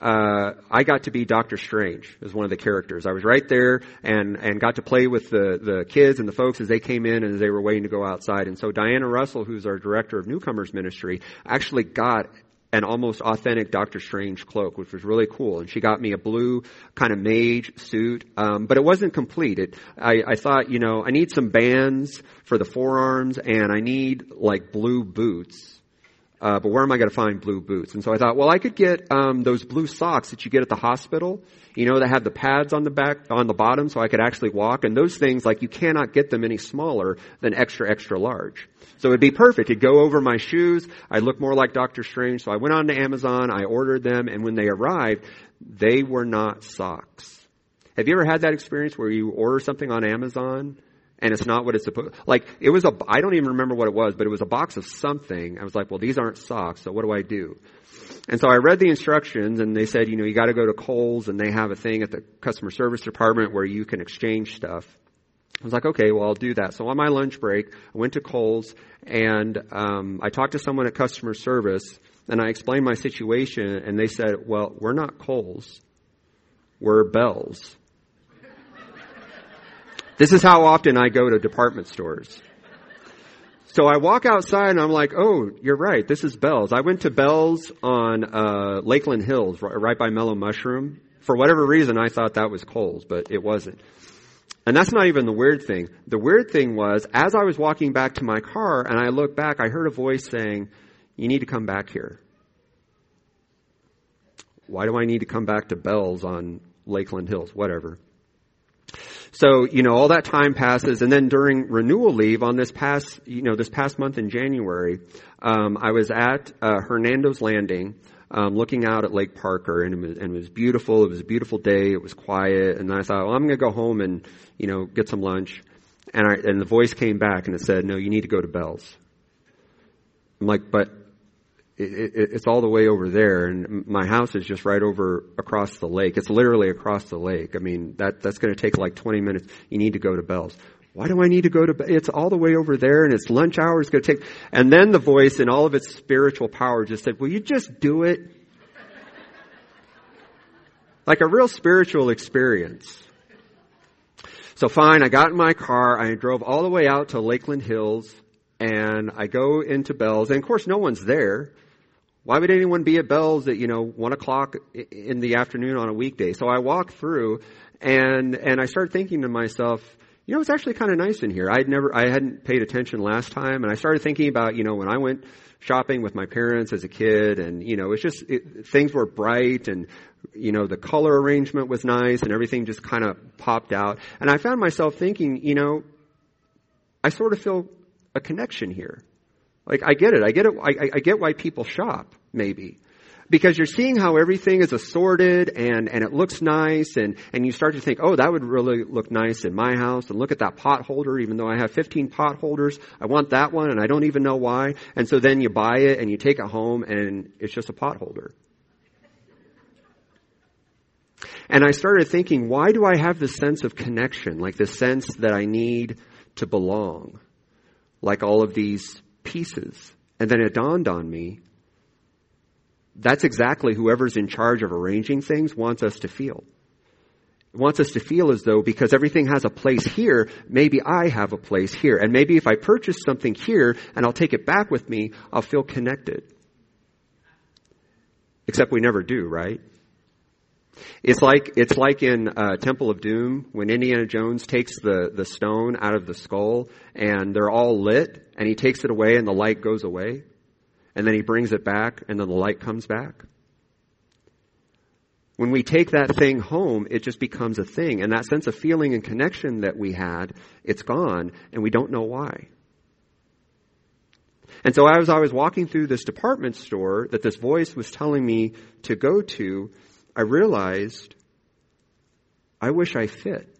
uh, 0.00 0.52
I 0.70 0.84
got 0.84 1.04
to 1.04 1.10
be 1.10 1.24
Doctor 1.24 1.56
Strange 1.56 2.16
as 2.24 2.32
one 2.32 2.44
of 2.44 2.50
the 2.50 2.56
characters. 2.56 3.04
I 3.04 3.12
was 3.12 3.24
right 3.24 3.46
there 3.48 3.82
and, 4.02 4.36
and 4.36 4.60
got 4.60 4.76
to 4.76 4.82
play 4.82 5.06
with 5.08 5.30
the, 5.30 5.58
the 5.60 5.84
kids 5.88 6.20
and 6.20 6.28
the 6.28 6.32
folks 6.32 6.60
as 6.60 6.68
they 6.68 6.78
came 6.78 7.04
in 7.04 7.24
and 7.24 7.34
as 7.34 7.40
they 7.40 7.50
were 7.50 7.60
waiting 7.60 7.82
to 7.82 7.88
go 7.88 8.06
outside. 8.06 8.46
And 8.46 8.58
so 8.58 8.70
Diana 8.70 9.08
Russell, 9.08 9.44
who's 9.44 9.66
our 9.66 9.78
director 9.78 10.18
of 10.18 10.26
newcomers 10.26 10.72
ministry, 10.72 11.20
actually 11.44 11.82
got 11.82 12.26
an 12.72 12.84
almost 12.84 13.22
authentic 13.22 13.70
Doctor 13.70 13.98
Strange 13.98 14.46
cloak, 14.46 14.76
which 14.76 14.92
was 14.92 15.02
really 15.02 15.26
cool. 15.26 15.60
And 15.60 15.70
she 15.70 15.80
got 15.80 16.00
me 16.00 16.12
a 16.12 16.18
blue 16.18 16.62
kind 16.94 17.12
of 17.12 17.18
mage 17.18 17.72
suit, 17.78 18.24
um, 18.36 18.66
but 18.66 18.76
it 18.76 18.84
wasn't 18.84 19.14
complete. 19.14 19.58
It, 19.58 19.74
I, 19.96 20.22
I 20.26 20.36
thought, 20.36 20.70
you 20.70 20.78
know, 20.78 21.02
I 21.04 21.10
need 21.10 21.32
some 21.32 21.48
bands 21.48 22.22
for 22.44 22.58
the 22.58 22.66
forearms, 22.66 23.38
and 23.38 23.72
I 23.72 23.80
need 23.80 24.30
like 24.36 24.70
blue 24.70 25.02
boots 25.02 25.77
uh, 26.40 26.60
but 26.60 26.70
where 26.70 26.82
am 26.82 26.92
I 26.92 26.98
going 26.98 27.08
to 27.08 27.14
find 27.14 27.40
blue 27.40 27.60
boots? 27.60 27.94
And 27.94 28.04
so 28.04 28.12
I 28.12 28.16
thought, 28.16 28.36
well, 28.36 28.48
I 28.48 28.58
could 28.58 28.76
get 28.76 29.10
um, 29.10 29.42
those 29.42 29.64
blue 29.64 29.86
socks 29.86 30.30
that 30.30 30.44
you 30.44 30.50
get 30.50 30.62
at 30.62 30.68
the 30.68 30.76
hospital. 30.76 31.42
You 31.74 31.86
know, 31.86 32.00
that 32.00 32.08
have 32.08 32.24
the 32.24 32.32
pads 32.32 32.72
on 32.72 32.82
the 32.82 32.90
back, 32.90 33.30
on 33.30 33.46
the 33.46 33.54
bottom, 33.54 33.88
so 33.88 34.00
I 34.00 34.08
could 34.08 34.20
actually 34.20 34.50
walk. 34.50 34.82
And 34.82 34.96
those 34.96 35.16
things, 35.16 35.46
like, 35.46 35.62
you 35.62 35.68
cannot 35.68 36.12
get 36.12 36.28
them 36.28 36.42
any 36.42 36.56
smaller 36.56 37.18
than 37.40 37.54
extra, 37.54 37.88
extra 37.88 38.18
large. 38.18 38.68
So 38.96 39.08
it'd 39.08 39.20
be 39.20 39.30
perfect. 39.30 39.70
It'd 39.70 39.80
go 39.80 40.00
over 40.00 40.20
my 40.20 40.38
shoes. 40.38 40.88
I'd 41.08 41.22
look 41.22 41.38
more 41.38 41.54
like 41.54 41.72
Doctor 41.72 42.02
Strange. 42.02 42.42
So 42.42 42.50
I 42.50 42.56
went 42.56 42.74
on 42.74 42.88
to 42.88 43.00
Amazon. 43.00 43.50
I 43.52 43.64
ordered 43.64 44.02
them, 44.02 44.26
and 44.26 44.42
when 44.42 44.56
they 44.56 44.66
arrived, 44.66 45.24
they 45.60 46.02
were 46.02 46.24
not 46.24 46.64
socks. 46.64 47.46
Have 47.96 48.08
you 48.08 48.14
ever 48.14 48.24
had 48.24 48.40
that 48.40 48.54
experience 48.54 48.96
where 48.96 49.10
you 49.10 49.30
order 49.30 49.60
something 49.60 49.90
on 49.90 50.04
Amazon 50.04 50.78
and 51.20 51.32
it's 51.32 51.46
not 51.46 51.64
what 51.64 51.74
it's 51.74 51.84
supposed 51.84 52.14
like 52.26 52.46
it 52.60 52.70
was 52.70 52.84
a 52.84 52.92
i 53.06 53.20
don't 53.20 53.34
even 53.34 53.48
remember 53.48 53.74
what 53.74 53.88
it 53.88 53.94
was 53.94 54.14
but 54.14 54.26
it 54.26 54.30
was 54.30 54.40
a 54.40 54.46
box 54.46 54.76
of 54.76 54.86
something. 54.86 55.58
I 55.58 55.64
was 55.64 55.74
like 55.74 55.90
well 55.90 55.98
these 55.98 56.18
aren't 56.18 56.38
socks 56.38 56.82
so 56.82 56.92
what 56.92 57.02
do 57.04 57.12
i 57.12 57.22
do? 57.22 57.58
And 58.28 58.40
so 58.40 58.48
i 58.48 58.56
read 58.56 58.78
the 58.78 58.88
instructions 58.88 59.60
and 59.60 59.76
they 59.76 59.86
said 59.86 60.08
you 60.08 60.16
know 60.16 60.24
you 60.24 60.34
got 60.34 60.46
to 60.46 60.54
go 60.54 60.66
to 60.66 60.72
Kohl's 60.72 61.28
and 61.28 61.38
they 61.38 61.50
have 61.50 61.70
a 61.70 61.76
thing 61.76 62.02
at 62.02 62.10
the 62.10 62.22
customer 62.40 62.70
service 62.70 63.00
department 63.00 63.52
where 63.52 63.64
you 63.64 63.84
can 63.84 64.00
exchange 64.00 64.56
stuff. 64.56 64.86
I 65.60 65.64
was 65.64 65.72
like 65.72 65.86
okay 65.86 66.12
well 66.12 66.24
i'll 66.24 66.34
do 66.34 66.54
that. 66.54 66.74
So 66.74 66.88
on 66.88 66.96
my 66.96 67.08
lunch 67.08 67.40
break 67.40 67.72
i 67.72 67.98
went 67.98 68.14
to 68.14 68.20
Kohl's 68.20 68.74
and 69.06 69.58
um, 69.72 70.20
i 70.22 70.28
talked 70.28 70.52
to 70.52 70.58
someone 70.58 70.86
at 70.86 70.94
customer 70.94 71.34
service 71.34 71.98
and 72.28 72.40
i 72.40 72.48
explained 72.48 72.84
my 72.84 72.94
situation 72.94 73.66
and 73.66 73.98
they 73.98 74.06
said 74.06 74.36
well 74.46 74.74
we're 74.78 74.92
not 74.92 75.18
Kohl's. 75.18 75.80
We're 76.80 77.10
Bealls 77.10 77.74
this 80.18 80.32
is 80.32 80.42
how 80.42 80.64
often 80.64 80.98
I 80.98 81.08
go 81.08 81.30
to 81.30 81.38
department 81.38 81.86
stores. 81.86 82.40
So 83.68 83.86
I 83.86 83.98
walk 83.98 84.26
outside 84.26 84.70
and 84.70 84.80
I'm 84.80 84.90
like, 84.90 85.12
oh, 85.16 85.50
you're 85.62 85.76
right. 85.76 86.06
This 86.06 86.24
is 86.24 86.36
Bealls. 86.36 86.72
I 86.72 86.80
went 86.80 87.02
to 87.02 87.10
Bealls 87.10 87.70
on 87.82 88.24
uh, 88.24 88.80
Lakeland 88.82 89.24
Hills, 89.24 89.62
right 89.62 89.96
by 89.96 90.10
Mellow 90.10 90.34
Mushroom. 90.34 91.00
For 91.20 91.36
whatever 91.36 91.64
reason, 91.64 91.96
I 91.98 92.08
thought 92.08 92.34
that 92.34 92.50
was 92.50 92.64
Kohl's, 92.64 93.04
but 93.04 93.30
it 93.30 93.42
wasn't. 93.42 93.80
And 94.66 94.76
that's 94.76 94.92
not 94.92 95.06
even 95.06 95.26
the 95.26 95.32
weird 95.32 95.62
thing. 95.62 95.88
The 96.06 96.18
weird 96.18 96.50
thing 96.50 96.74
was, 96.74 97.06
as 97.14 97.34
I 97.34 97.44
was 97.44 97.56
walking 97.56 97.92
back 97.92 98.14
to 98.14 98.24
my 98.24 98.40
car 98.40 98.86
and 98.86 98.98
I 98.98 99.10
looked 99.10 99.36
back, 99.36 99.60
I 99.60 99.68
heard 99.68 99.86
a 99.86 99.90
voice 99.90 100.28
saying, 100.28 100.68
you 101.16 101.28
need 101.28 101.40
to 101.40 101.46
come 101.46 101.64
back 101.64 101.90
here. 101.90 102.20
Why 104.66 104.86
do 104.86 104.96
I 104.98 105.04
need 105.04 105.20
to 105.20 105.26
come 105.26 105.44
back 105.44 105.68
to 105.68 105.76
Bealls 105.76 106.24
on 106.24 106.60
Lakeland 106.86 107.28
Hills? 107.28 107.54
Whatever. 107.54 107.98
So, 109.32 109.64
you 109.64 109.82
know, 109.82 109.94
all 109.94 110.08
that 110.08 110.24
time 110.24 110.54
passes, 110.54 111.02
and 111.02 111.12
then 111.12 111.28
during 111.28 111.68
renewal 111.68 112.12
leave 112.12 112.42
on 112.42 112.56
this 112.56 112.72
past, 112.72 113.20
you 113.26 113.42
know, 113.42 113.56
this 113.56 113.68
past 113.68 113.98
month 113.98 114.18
in 114.18 114.30
January, 114.30 115.00
um, 115.42 115.76
I 115.80 115.92
was 115.92 116.10
at 116.10 116.52
uh, 116.62 116.80
Hernando's 116.80 117.40
Landing, 117.40 117.94
um, 118.30 118.54
looking 118.56 118.84
out 118.84 119.04
at 119.04 119.12
Lake 119.12 119.34
Parker, 119.34 119.82
and 119.82 119.94
it, 119.94 120.00
was, 120.00 120.16
and 120.16 120.34
it 120.34 120.38
was 120.38 120.48
beautiful. 120.48 121.04
It 121.04 121.10
was 121.10 121.20
a 121.20 121.24
beautiful 121.24 121.58
day. 121.58 121.92
It 121.92 122.02
was 122.02 122.14
quiet, 122.14 122.78
and 122.78 122.92
I 122.92 123.02
thought, 123.02 123.26
well, 123.26 123.34
I'm 123.34 123.46
going 123.46 123.58
to 123.58 123.64
go 123.64 123.70
home 123.70 124.00
and, 124.00 124.26
you 124.56 124.66
know, 124.66 124.86
get 124.86 125.08
some 125.08 125.20
lunch. 125.20 125.62
And 126.14 126.26
I, 126.26 126.34
and 126.48 126.60
the 126.60 126.64
voice 126.64 126.94
came 126.94 127.18
back 127.18 127.46
and 127.46 127.54
it 127.54 127.60
said, 127.60 127.84
no, 127.84 127.96
you 127.96 128.08
need 128.08 128.22
to 128.22 128.28
go 128.28 128.40
to 128.40 128.48
Bealls. 128.48 128.82
I'm 130.40 130.46
like, 130.46 130.70
but 130.70 130.90
it, 131.78 132.14
it, 132.14 132.30
it's 132.32 132.46
all 132.46 132.60
the 132.60 132.68
way 132.68 132.88
over 132.88 133.08
there, 133.08 133.46
and 133.46 133.86
my 133.86 134.04
house 134.04 134.34
is 134.34 134.44
just 134.44 134.64
right 134.64 134.82
over 134.82 135.24
across 135.38 135.78
the 135.78 135.86
lake. 135.86 136.16
It's 136.16 136.28
literally 136.28 136.70
across 136.70 137.04
the 137.04 137.18
lake. 137.18 137.54
I 137.54 137.60
mean, 137.60 137.94
that 137.98 138.20
that's 138.20 138.38
going 138.38 138.52
to 138.52 138.60
take 138.60 138.76
like 138.76 138.96
20 138.96 139.20
minutes. 139.20 139.46
You 139.70 139.78
need 139.78 139.92
to 139.92 140.00
go 140.00 140.16
to 140.16 140.22
Bealls. 140.22 140.56
Why 140.92 141.06
do 141.06 141.22
I 141.22 141.28
need 141.28 141.42
to 141.42 141.50
go 141.50 141.64
to? 141.64 141.74
It's 141.86 142.08
all 142.08 142.30
the 142.30 142.36
way 142.36 142.56
over 142.56 142.76
there, 142.76 143.04
and 143.04 143.14
it's 143.14 143.30
lunch 143.30 143.58
hour. 143.60 143.80
It's 143.80 143.90
going 143.90 144.02
to 144.02 144.16
take. 144.16 144.26
And 144.50 144.72
then 144.72 144.90
the 144.90 144.98
voice, 144.98 145.38
in 145.38 145.48
all 145.48 145.66
of 145.66 145.74
its 145.74 145.94
spiritual 145.94 146.48
power, 146.48 146.84
just 146.84 147.04
said, 147.04 147.20
"Will 147.20 147.28
you 147.28 147.38
just 147.38 147.78
do 147.78 148.02
it?" 148.02 148.20
like 151.06 151.20
a 151.20 151.28
real 151.28 151.48
spiritual 151.48 152.10
experience. 152.10 153.02
So 154.56 154.68
fine, 154.68 155.04
I 155.04 155.08
got 155.08 155.30
in 155.30 155.36
my 155.36 155.52
car. 155.52 156.00
I 156.00 156.16
drove 156.16 156.42
all 156.42 156.64
the 156.64 156.68
way 156.68 156.88
out 156.88 157.10
to 157.10 157.20
Lakeland 157.20 157.62
Hills, 157.62 158.12
and 158.58 159.12
I 159.16 159.28
go 159.28 159.60
into 159.60 159.94
Bealls, 159.94 160.30
and 160.30 160.42
of 160.42 160.44
course, 160.44 160.66
no 160.66 160.78
one's 160.78 161.04
there. 161.04 161.52
Why 162.24 162.38
would 162.38 162.50
anyone 162.50 162.82
be 162.82 162.98
at 162.98 163.08
Bealls 163.08 163.48
at, 163.48 163.56
you 163.56 163.66
know, 163.66 163.82
one 163.82 164.12
o'clock 164.12 164.56
in 164.74 165.20
the 165.20 165.36
afternoon 165.36 165.76
on 165.76 165.88
a 165.88 165.92
weekday? 165.92 166.32
So 166.32 166.46
I 166.46 166.58
walk 166.58 166.92
through 166.92 167.40
and, 167.80 168.34
and 168.34 168.60
I 168.60 168.66
start 168.66 168.92
thinking 168.92 169.22
to 169.22 169.28
myself, 169.28 169.80
you 170.26 170.34
know, 170.34 170.40
it's 170.40 170.50
actually 170.50 170.74
kind 170.74 170.90
of 170.90 170.98
nice 170.98 171.22
in 171.22 171.30
here. 171.30 171.48
I'd 171.50 171.68
never, 171.68 171.94
I 171.94 172.10
hadn't 172.10 172.44
paid 172.44 172.60
attention 172.60 173.00
last 173.00 173.32
time 173.32 173.64
and 173.64 173.72
I 173.72 173.76
started 173.76 174.02
thinking 174.02 174.28
about, 174.28 174.56
you 174.56 174.64
know, 174.64 174.74
when 174.74 174.88
I 174.88 174.98
went 174.98 175.24
shopping 175.60 176.02
with 176.02 176.14
my 176.14 176.26
parents 176.26 176.72
as 176.72 176.84
a 176.84 176.88
kid 176.88 177.38
and, 177.38 177.66
you 177.66 177.76
know, 177.76 177.92
it's 177.92 178.02
just, 178.02 178.24
it, 178.28 178.66
things 178.66 178.92
were 178.92 179.06
bright 179.06 179.68
and, 179.68 179.86
you 180.34 180.52
know, 180.52 180.66
the 180.66 180.76
color 180.76 181.18
arrangement 181.20 181.68
was 181.68 181.84
nice 181.84 182.22
and 182.22 182.32
everything 182.32 182.66
just 182.66 182.82
kind 182.82 183.04
of 183.04 183.16
popped 183.38 183.72
out. 183.72 183.98
And 184.20 184.30
I 184.30 184.36
found 184.36 184.60
myself 184.60 184.96
thinking, 184.96 185.40
you 185.42 185.54
know, 185.54 185.82
I 187.02 187.08
sort 187.08 187.32
of 187.32 187.40
feel 187.40 187.66
a 188.14 188.20
connection 188.20 188.70
here. 188.70 189.02
Like, 189.68 189.82
I 189.84 189.92
get 189.92 190.14
it. 190.14 190.22
I 190.24 190.30
get 190.30 190.46
it. 190.46 190.54
I, 190.60 190.90
I 190.94 191.00
get 191.00 191.20
why 191.20 191.34
people 191.34 191.64
shop, 191.64 192.14
maybe. 192.32 192.78
Because 193.30 193.58
you're 193.58 193.66
seeing 193.66 193.96
how 193.96 194.16
everything 194.16 194.62
is 194.62 194.72
assorted 194.72 195.50
and, 195.50 195.90
and 195.90 196.02
it 196.02 196.14
looks 196.14 196.40
nice 196.40 196.96
and, 196.96 197.18
and 197.34 197.44
you 197.44 197.52
start 197.52 197.74
to 197.74 197.80
think, 197.80 197.98
oh, 198.02 198.16
that 198.16 198.32
would 198.32 198.42
really 198.42 198.84
look 198.84 199.10
nice 199.10 199.44
in 199.44 199.54
my 199.54 199.76
house 199.76 200.08
and 200.08 200.18
look 200.18 200.32
at 200.32 200.38
that 200.38 200.56
pot 200.56 200.86
holder, 200.86 201.18
even 201.18 201.36
though 201.36 201.46
I 201.46 201.58
have 201.58 201.72
15 201.72 202.08
pot 202.08 202.38
holders, 202.40 202.78
I 202.98 203.04
want 203.04 203.30
that 203.30 203.52
one 203.52 203.70
and 203.70 203.78
I 203.78 203.86
don't 203.86 204.04
even 204.04 204.22
know 204.22 204.36
why. 204.36 204.74
And 204.96 205.06
so 205.06 205.20
then 205.20 205.42
you 205.42 205.50
buy 205.50 205.80
it 205.80 205.98
and 205.98 206.10
you 206.10 206.16
take 206.16 206.38
it 206.38 206.46
home 206.46 206.84
and 206.84 207.32
it's 207.38 207.52
just 207.52 207.68
a 207.68 207.74
pot 207.74 207.98
holder. 207.98 208.32
And 211.50 211.62
I 211.62 211.72
started 211.72 212.08
thinking, 212.08 212.48
why 212.48 212.72
do 212.72 212.86
I 212.86 212.96
have 212.96 213.18
this 213.18 213.36
sense 213.36 213.64
of 213.64 213.74
connection, 213.74 214.38
like 214.38 214.56
this 214.56 214.78
sense 214.78 215.14
that 215.16 215.34
I 215.34 215.44
need 215.44 215.98
to 216.36 216.46
belong? 216.46 217.20
like 218.00 218.22
all 218.22 218.42
of 218.42 218.54
these 218.54 219.00
pieces. 219.28 219.92
And 220.18 220.28
then 220.28 220.40
it 220.40 220.54
dawned 220.54 220.88
on 220.88 221.08
me 221.08 221.40
that's 222.98 223.22
exactly 223.22 223.74
whoever's 223.74 224.16
in 224.16 224.26
charge 224.26 224.62
of 224.62 224.72
arranging 224.72 225.22
things 225.22 225.54
wants 225.54 225.82
us 225.82 226.00
to 226.00 226.08
feel. 226.08 226.42
It 227.54 227.60
wants 227.60 227.80
us 227.80 227.92
to 227.92 228.00
feel 228.00 228.32
as 228.32 228.42
though 228.42 228.60
because 228.60 228.92
everything 228.92 229.28
has 229.28 229.44
a 229.44 229.50
place 229.50 229.86
here, 229.86 230.28
maybe 230.48 230.82
I 230.82 231.08
have 231.08 231.32
a 231.32 231.38
place 231.38 231.72
here. 231.72 231.96
And 231.96 232.12
maybe 232.12 232.36
if 232.36 232.46
I 232.46 232.56
purchase 232.56 232.96
something 233.06 233.34
here 233.34 233.76
and 233.94 234.04
I'll 234.04 234.12
take 234.12 234.32
it 234.32 234.44
back 234.44 234.70
with 234.70 234.88
me, 234.88 235.12
I'll 235.32 235.42
feel 235.42 235.62
connected. 235.62 236.24
Except 238.48 238.72
we 238.72 238.80
never 238.80 239.02
do, 239.02 239.26
right? 239.26 239.60
It's 241.02 241.22
like 241.22 241.52
it's 241.56 241.76
like 241.76 242.02
in 242.02 242.28
uh, 242.28 242.56
Temple 242.56 242.90
of 242.90 243.00
Doom 243.00 243.46
when 243.52 243.70
Indiana 243.70 244.06
Jones 244.06 244.46
takes 244.46 244.80
the 244.80 245.10
the 245.12 245.24
stone 245.24 245.76
out 245.80 245.94
of 245.94 246.06
the 246.06 246.14
skull 246.14 246.68
and 246.94 247.34
they're 247.34 247.50
all 247.50 247.82
lit, 247.82 248.30
and 248.36 248.48
he 248.48 248.54
takes 248.54 248.84
it 248.84 248.90
away 248.90 249.16
and 249.16 249.26
the 249.26 249.32
light 249.32 249.60
goes 249.60 249.84
away, 249.84 250.24
and 250.94 251.06
then 251.06 251.14
he 251.14 251.22
brings 251.22 251.52
it 251.52 251.64
back 251.64 252.02
and 252.08 252.18
then 252.18 252.28
the 252.28 252.34
light 252.34 252.60
comes 252.60 252.86
back. 252.86 253.24
When 255.36 255.52
we 255.52 255.62
take 255.62 255.92
that 255.92 256.16
thing 256.16 256.40
home, 256.40 256.88
it 256.90 257.04
just 257.04 257.20
becomes 257.20 257.60
a 257.60 257.64
thing, 257.64 258.02
and 258.02 258.12
that 258.12 258.24
sense 258.24 258.48
of 258.48 258.56
feeling 258.56 258.94
and 258.94 259.04
connection 259.04 259.60
that 259.60 259.76
we 259.76 259.92
had, 259.92 260.34
it's 260.64 260.82
gone, 260.82 261.30
and 261.52 261.62
we 261.62 261.70
don't 261.70 261.92
know 261.92 262.02
why. 262.02 262.48
And 264.64 264.74
so 264.74 264.88
as 264.88 265.08
I 265.08 265.20
was 265.20 265.32
walking 265.32 265.68
through 265.68 265.86
this 265.86 266.02
department 266.04 266.56
store 266.56 267.06
that 267.12 267.22
this 267.22 267.36
voice 267.36 267.76
was 267.76 267.90
telling 267.90 268.24
me 268.24 268.54
to 268.82 268.96
go 268.96 269.22
to, 269.22 269.70
I 270.18 270.22
realized 270.22 271.14
I 272.60 272.72
wish 272.72 272.96
I 272.96 273.06
fit. 273.06 273.54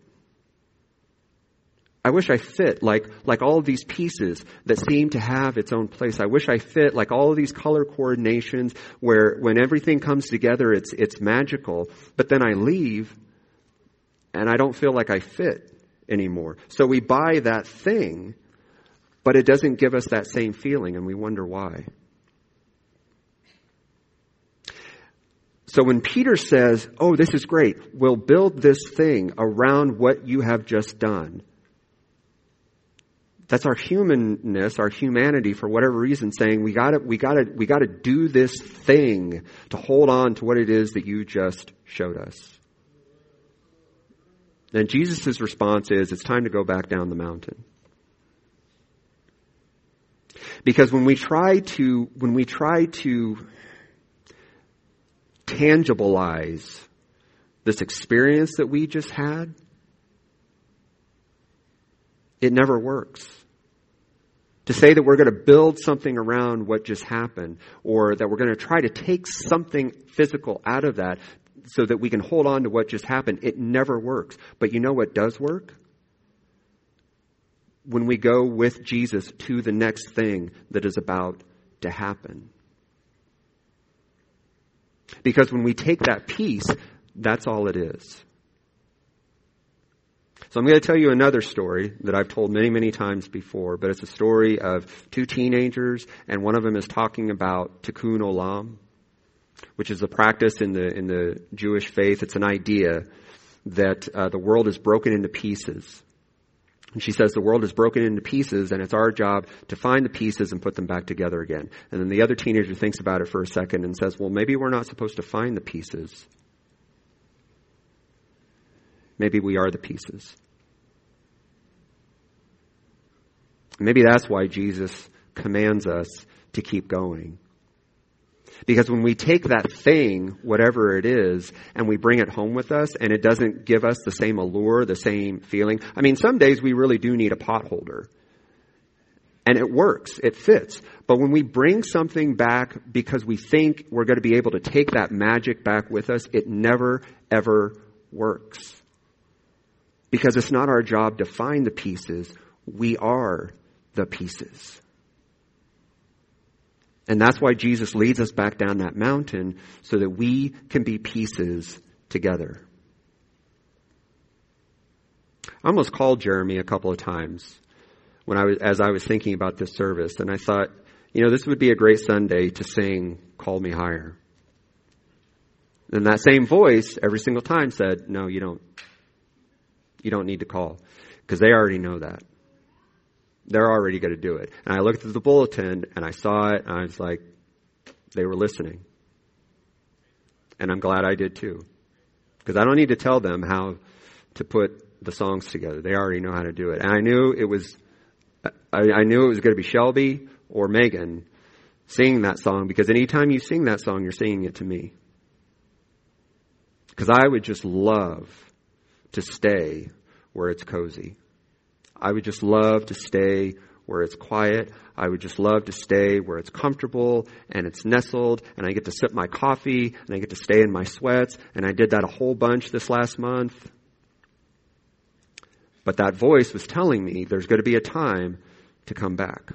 I 2.05 2.11
wish 2.11 2.31
I 2.31 2.37
fit 2.37 2.83
like, 2.83 3.07
like 3.25 3.43
all 3.43 3.59
of 3.59 3.65
these 3.65 3.85
pieces 3.85 4.45
that 4.67 4.79
seem 4.79 5.11
to 5.11 5.21
have 5.21 5.57
its 5.57 5.73
own 5.73 5.87
place. 5.87 6.19
I 6.21 6.27
wish 6.27 6.49
I 6.49 6.59
fit 6.59 6.95
like 6.95 7.13
all 7.13 7.31
of 7.31 7.37
these 7.37 7.53
color 7.53 7.85
coordinations 7.85 8.77
where 8.99 9.37
when 9.41 9.61
everything 9.61 10.01
comes 10.01 10.27
together, 10.27 10.73
it's, 10.73 10.93
it's 10.93 11.21
magical. 11.21 11.91
But 12.17 12.29
then 12.29 12.43
I 12.43 12.55
leave 12.55 13.15
and 14.35 14.51
I 14.51 14.57
don't 14.57 14.75
feel 14.75 14.93
like 14.93 15.11
I 15.11 15.21
fit 15.21 15.71
anymore. 16.09 16.57
So 16.69 16.87
we 16.87 17.01
buy 17.01 17.41
that 17.45 17.69
thing, 17.69 18.35
but 19.23 19.37
it 19.37 19.47
doesn't 19.47 19.79
give 19.79 19.95
us 19.95 20.07
that 20.07 20.27
same 20.27 20.55
feeling 20.55 20.97
and 20.97 21.07
we 21.07 21.15
wonder 21.15 21.47
why. 21.47 21.85
So 25.69 25.85
when 25.85 26.01
Peter 26.01 26.35
says, 26.37 26.89
Oh, 26.99 27.15
this 27.15 27.35
is 27.35 27.45
great, 27.45 27.95
we'll 27.95 28.17
build 28.17 28.61
this 28.61 28.89
thing 28.89 29.33
around 29.39 29.99
what 29.99 30.27
you 30.27 30.41
have 30.41 30.65
just 30.65 30.99
done. 30.99 31.43
That's 33.49 33.65
our 33.65 33.75
humanness, 33.75 34.79
our 34.79 34.89
humanity, 34.89 35.55
for 35.55 35.69
whatever 35.69 35.99
reason, 35.99 36.33
saying 36.33 36.63
we 36.63 36.73
gotta, 36.73 36.99
we 36.99 37.17
gotta, 37.17 37.45
we 37.55 37.67
gotta 37.67 37.87
do 37.87 38.29
this 38.29 38.61
thing 38.61 39.45
to 39.71 39.77
hold 39.77 40.11
on 40.11 40.35
to 40.37 40.45
what 40.45 40.59
it 40.59 40.69
is 40.69 40.93
that 40.93 41.07
you 41.07 41.25
just 41.25 41.73
showed 41.85 42.17
us. 42.19 42.59
Then 44.73 44.87
Jesus' 44.87 45.41
response 45.41 45.91
is, 45.91 46.13
it's 46.13 46.23
time 46.23 46.45
to 46.45 46.51
go 46.51 46.63
back 46.63 46.89
down 46.91 47.09
the 47.09 47.17
mountain. 47.17 47.65
Because 50.65 50.93
when 50.93 51.07
we 51.07 51.15
try 51.15 51.61
to, 51.61 52.11
when 52.19 52.35
we 52.35 52.45
try 52.45 52.87
to 52.87 53.47
tangibilize 55.49 56.87
this 57.65 57.81
experience 57.81 58.57
that 58.59 58.67
we 58.67 58.87
just 58.87 59.11
had, 59.11 59.55
it 62.41 62.53
never 62.53 62.79
works. 62.79 63.27
To 64.67 64.73
say 64.75 64.93
that 64.93 65.03
we're 65.03 65.17
going 65.17 65.35
to 65.35 65.45
build 65.45 65.79
something 65.79 66.19
around 66.19 66.67
what 66.67 66.85
just 66.85 67.03
happened, 67.03 67.59
or 67.83 68.15
that 68.15 68.29
we're 68.29 68.37
going 68.37 68.51
to 68.51 68.57
try 68.57 68.81
to 68.81 68.91
take 68.91 69.27
something 69.27 69.93
physical 70.13 70.61
out 70.67 70.85
of 70.85 70.97
that 70.97 71.19
so 71.67 71.85
that 71.87 71.99
we 71.99 72.11
can 72.11 72.21
hold 72.21 72.47
on 72.47 72.65
to 72.65 72.71
what 72.71 72.89
just 72.89 73.05
happened, 73.05 73.41
it 73.43 73.59
never 73.59 73.99
works. 73.99 74.37
But 74.59 74.73
you 74.73 74.81
know 74.81 74.93
what 74.93 75.15
does 75.15 75.39
work? 75.41 75.75
When 77.85 78.07
we 78.07 78.19
go 78.19 78.45
with 78.45 78.85
Jesus 78.85 79.31
to 79.47 79.63
the 79.63 79.73
next 79.73 80.11
thing 80.11 80.51
that 80.71 80.85
is 80.85 80.97
about 80.99 81.43
to 81.81 81.91
happen. 81.91 82.51
Because 85.23 85.53
when 85.53 85.63
we 85.63 85.75
take 85.75 86.01
that 86.01 86.27
piece, 86.27 86.67
that's 87.15 87.47
all 87.47 87.69
it 87.69 87.77
is. 87.77 88.25
So 90.51 90.61
I'm 90.61 90.67
going 90.67 90.81
to 90.81 90.87
tell 90.87 90.97
you 90.97 91.11
another 91.11 91.43
story 91.43 91.93
that 92.05 92.15
I've 92.15 92.29
told 92.29 92.51
many, 92.51 92.71
many 92.71 92.91
times 92.91 93.29
before, 93.29 93.77
but 93.77 93.91
it's 93.91 94.03
a 94.03 94.07
story 94.07 94.59
of 94.59 94.87
two 95.11 95.27
teenagers, 95.27 96.07
and 96.27 96.43
one 96.43 96.57
of 96.57 96.63
them 96.63 96.75
is 96.75 96.87
talking 96.87 97.31
about 97.31 97.83
tikkun 97.83 98.21
olam, 98.21 98.77
which 99.77 99.91
is 99.91 100.03
a 100.03 100.09
practice 100.09 100.61
in 100.63 100.73
the 100.73 100.87
in 100.87 101.07
the 101.07 101.41
Jewish 101.55 101.89
faith. 101.89 102.23
It's 102.23 102.37
an 102.37 102.45
idea 102.45 103.03
that 103.67 104.09
uh, 104.15 104.31
the 104.31 104.39
world 104.39 104.69
is 104.69 104.79
broken 104.79 105.13
into 105.13 105.29
pieces. 105.29 106.03
And 106.95 107.03
she 107.03 107.13
says 107.13 107.33
the 107.33 107.41
world 107.41 107.65
is 107.65 107.73
broken 107.73 108.03
into 108.03 108.23
pieces, 108.23 108.73
and 108.73 108.83
it's 108.83 108.95
our 108.95 109.13
job 109.13 109.47
to 109.69 109.77
find 109.77 110.05
the 110.05 110.11
pieces 110.11 110.53
and 110.53 110.63
put 110.63 110.75
them 110.75 110.87
back 110.87 111.07
together 111.07 111.41
again. 111.41 111.69
And 111.93 112.01
then 112.01 112.09
the 112.09 112.23
other 112.23 112.35
teenager 112.35 112.75
thinks 112.75 112.99
about 112.99 113.21
it 113.21 113.29
for 113.29 113.43
a 113.43 113.47
second 113.47 113.85
and 113.85 113.95
says, 113.95 114.19
well, 114.19 114.31
maybe 114.31 114.57
we're 114.57 114.71
not 114.71 114.87
supposed 114.87 115.17
to 115.17 115.23
find 115.23 115.57
the 115.57 115.61
pieces. 115.61 116.27
Maybe 119.19 119.41
we 119.41 119.59
are 119.59 119.71
the 119.71 119.79
pieces. 119.79 120.35
Maybe 123.79 124.03
that's 124.03 124.29
why 124.29 124.47
Jesus 124.47 125.09
commands 125.35 125.87
us 125.87 126.09
to 126.55 126.63
keep 126.63 126.89
going. 126.89 127.39
Because 128.67 128.91
when 128.91 129.03
we 129.03 129.15
take 129.15 129.45
that 129.45 129.73
thing, 129.73 130.39
whatever 130.43 130.97
it 130.97 131.07
is, 131.07 131.53
and 131.75 131.89
we 131.89 131.97
bring 131.97 132.19
it 132.19 132.29
home 132.29 132.55
with 132.55 132.73
us, 132.73 132.95
and 132.97 133.13
it 133.13 133.23
doesn't 133.23 133.65
give 133.65 133.85
us 133.85 133.99
the 134.05 134.11
same 134.11 134.39
allure, 134.39 134.85
the 134.85 134.97
same 134.97 135.41
feeling. 135.41 135.81
I 135.97 136.01
mean, 136.01 136.17
some 136.17 136.39
days 136.39 136.61
we 136.61 136.73
really 136.73 136.99
do 136.99 137.17
need 137.17 137.33
a 137.33 137.37
pot 137.37 137.69
holder. 137.69 138.09
And 139.47 139.57
it 139.57 139.71
works, 139.71 140.21
it 140.23 140.37
fits. 140.37 140.83
But 141.07 141.19
when 141.19 141.31
we 141.31 141.43
bring 141.43 141.83
something 141.83 142.35
back 142.35 142.93
because 142.93 143.25
we 143.25 143.39
think 143.39 143.87
we're 143.91 144.05
going 144.05 144.19
to 144.19 144.29
be 144.29 144.37
able 144.37 144.51
to 144.51 144.61
take 144.61 144.91
that 144.91 145.11
magic 145.11 145.65
back 145.65 145.89
with 145.91 146.11
us, 146.11 146.29
it 146.35 146.47
never, 146.47 147.01
ever 147.31 147.75
works. 148.13 148.75
Because 150.11 150.37
it's 150.37 150.51
not 150.51 150.69
our 150.69 150.83
job 150.83 151.19
to 151.19 151.25
find 151.25 151.65
the 151.65 151.71
pieces, 151.71 152.33
we 152.67 152.99
are 152.99 153.51
the 153.95 154.05
pieces. 154.05 154.81
And 157.09 157.21
that's 157.21 157.41
why 157.41 157.55
Jesus 157.55 157.95
leads 157.95 158.21
us 158.21 158.31
back 158.31 158.59
down 158.59 158.79
that 158.79 158.95
mountain 158.95 159.59
so 159.83 159.99
that 159.99 160.11
we 160.11 160.51
can 160.69 160.85
be 160.85 160.99
pieces 160.99 161.81
together. 162.11 162.61
I 165.65 165.69
almost 165.69 165.91
called 165.91 166.21
Jeremy 166.21 166.59
a 166.59 166.65
couple 166.65 166.91
of 166.91 166.99
times 166.99 167.59
when 168.27 168.37
I 168.37 168.45
was, 168.45 168.59
as 168.59 168.81
I 168.81 168.91
was 168.91 169.03
thinking 169.03 169.33
about 169.33 169.57
this 169.57 169.73
service, 169.73 170.21
and 170.21 170.31
I 170.31 170.37
thought, 170.37 170.69
you 171.15 171.25
know, 171.25 171.31
this 171.31 171.47
would 171.47 171.59
be 171.59 171.71
a 171.71 171.75
great 171.75 172.01
Sunday 172.01 172.51
to 172.51 172.65
sing 172.65 173.19
Call 173.39 173.59
Me 173.59 173.71
Higher. 173.71 174.15
And 175.91 176.05
that 176.07 176.21
same 176.21 176.47
voice 176.47 176.99
every 177.03 177.19
single 177.19 177.41
time 177.41 177.71
said, 177.71 178.11
no, 178.11 178.27
you 178.27 178.41
don't, 178.41 178.61
you 180.03 180.11
don't 180.11 180.27
need 180.27 180.41
to 180.41 180.47
call 180.47 180.79
because 181.23 181.41
they 181.41 181.49
already 181.49 181.79
know 181.79 182.01
that. 182.01 182.23
They're 183.49 183.71
already 183.71 183.99
going 183.99 184.15
to 184.15 184.21
do 184.21 184.37
it. 184.37 184.51
And 184.67 184.77
I 184.77 184.81
looked 184.81 185.05
at 185.05 185.13
the 185.13 185.21
bulletin 185.21 185.87
and 185.97 186.05
I 186.05 186.11
saw 186.11 186.51
it 186.51 186.67
and 186.67 186.73
I 186.73 186.83
was 186.83 187.01
like, 187.01 187.23
they 188.15 188.25
were 188.25 188.37
listening. 188.37 188.85
And 190.61 190.71
I'm 190.71 190.81
glad 190.81 191.05
I 191.05 191.15
did 191.15 191.37
too. 191.37 191.65
Because 192.39 192.57
I 192.57 192.65
don't 192.65 192.77
need 192.77 192.89
to 192.89 192.97
tell 192.97 193.21
them 193.21 193.43
how 193.43 193.77
to 194.35 194.45
put 194.45 194.85
the 195.03 195.13
songs 195.13 195.47
together. 195.47 195.81
They 195.81 195.95
already 195.95 196.21
know 196.21 196.33
how 196.33 196.43
to 196.43 196.53
do 196.53 196.71
it. 196.71 196.83
And 196.83 196.91
I 196.91 197.01
knew 197.01 197.33
it 197.33 197.45
was, 197.45 197.77
I, 198.73 198.91
I 198.93 199.05
knew 199.05 199.25
it 199.25 199.29
was 199.29 199.41
going 199.41 199.57
to 199.57 199.63
be 199.63 199.69
Shelby 199.69 200.29
or 200.51 200.69
Megan 200.69 201.27
singing 201.87 202.23
that 202.23 202.39
song 202.39 202.69
because 202.69 202.91
anytime 202.91 203.31
you 203.31 203.39
sing 203.39 203.65
that 203.65 203.81
song, 203.81 204.03
you're 204.03 204.13
singing 204.13 204.45
it 204.45 204.57
to 204.57 204.65
me. 204.65 204.93
Because 206.89 207.09
I 207.09 207.27
would 207.27 207.45
just 207.45 207.65
love 207.65 208.29
to 209.13 209.23
stay 209.23 209.89
where 210.33 210.51
it's 210.51 210.65
cozy. 210.65 211.17
I 212.01 212.13
would 212.13 212.25
just 212.25 212.43
love 212.43 212.87
to 212.87 212.95
stay 212.95 213.55
where 213.87 214.03
it's 214.03 214.15
quiet. 214.15 214.71
I 214.97 215.09
would 215.09 215.21
just 215.21 215.39
love 215.39 215.65
to 215.65 215.73
stay 215.73 216.19
where 216.19 216.39
it's 216.39 216.51
comfortable 216.51 217.27
and 217.51 217.67
it's 217.67 217.85
nestled 217.85 218.43
and 218.57 218.67
I 218.67 218.73
get 218.73 218.85
to 218.85 218.93
sip 218.93 219.13
my 219.13 219.27
coffee 219.27 219.95
and 220.07 220.15
I 220.15 220.19
get 220.19 220.31
to 220.31 220.37
stay 220.37 220.61
in 220.61 220.71
my 220.71 220.85
sweats. 220.85 221.39
And 221.55 221.65
I 221.65 221.73
did 221.73 221.91
that 221.91 222.05
a 222.05 222.07
whole 222.07 222.35
bunch 222.35 222.71
this 222.71 222.91
last 222.91 223.19
month. 223.19 223.55
But 225.85 225.97
that 225.97 226.15
voice 226.15 226.53
was 226.53 226.67
telling 226.67 227.03
me 227.03 227.25
there's 227.25 227.47
going 227.47 227.61
to 227.61 227.65
be 227.65 227.77
a 227.77 227.81
time 227.81 228.39
to 228.87 228.95
come 228.95 229.17
back. 229.17 229.53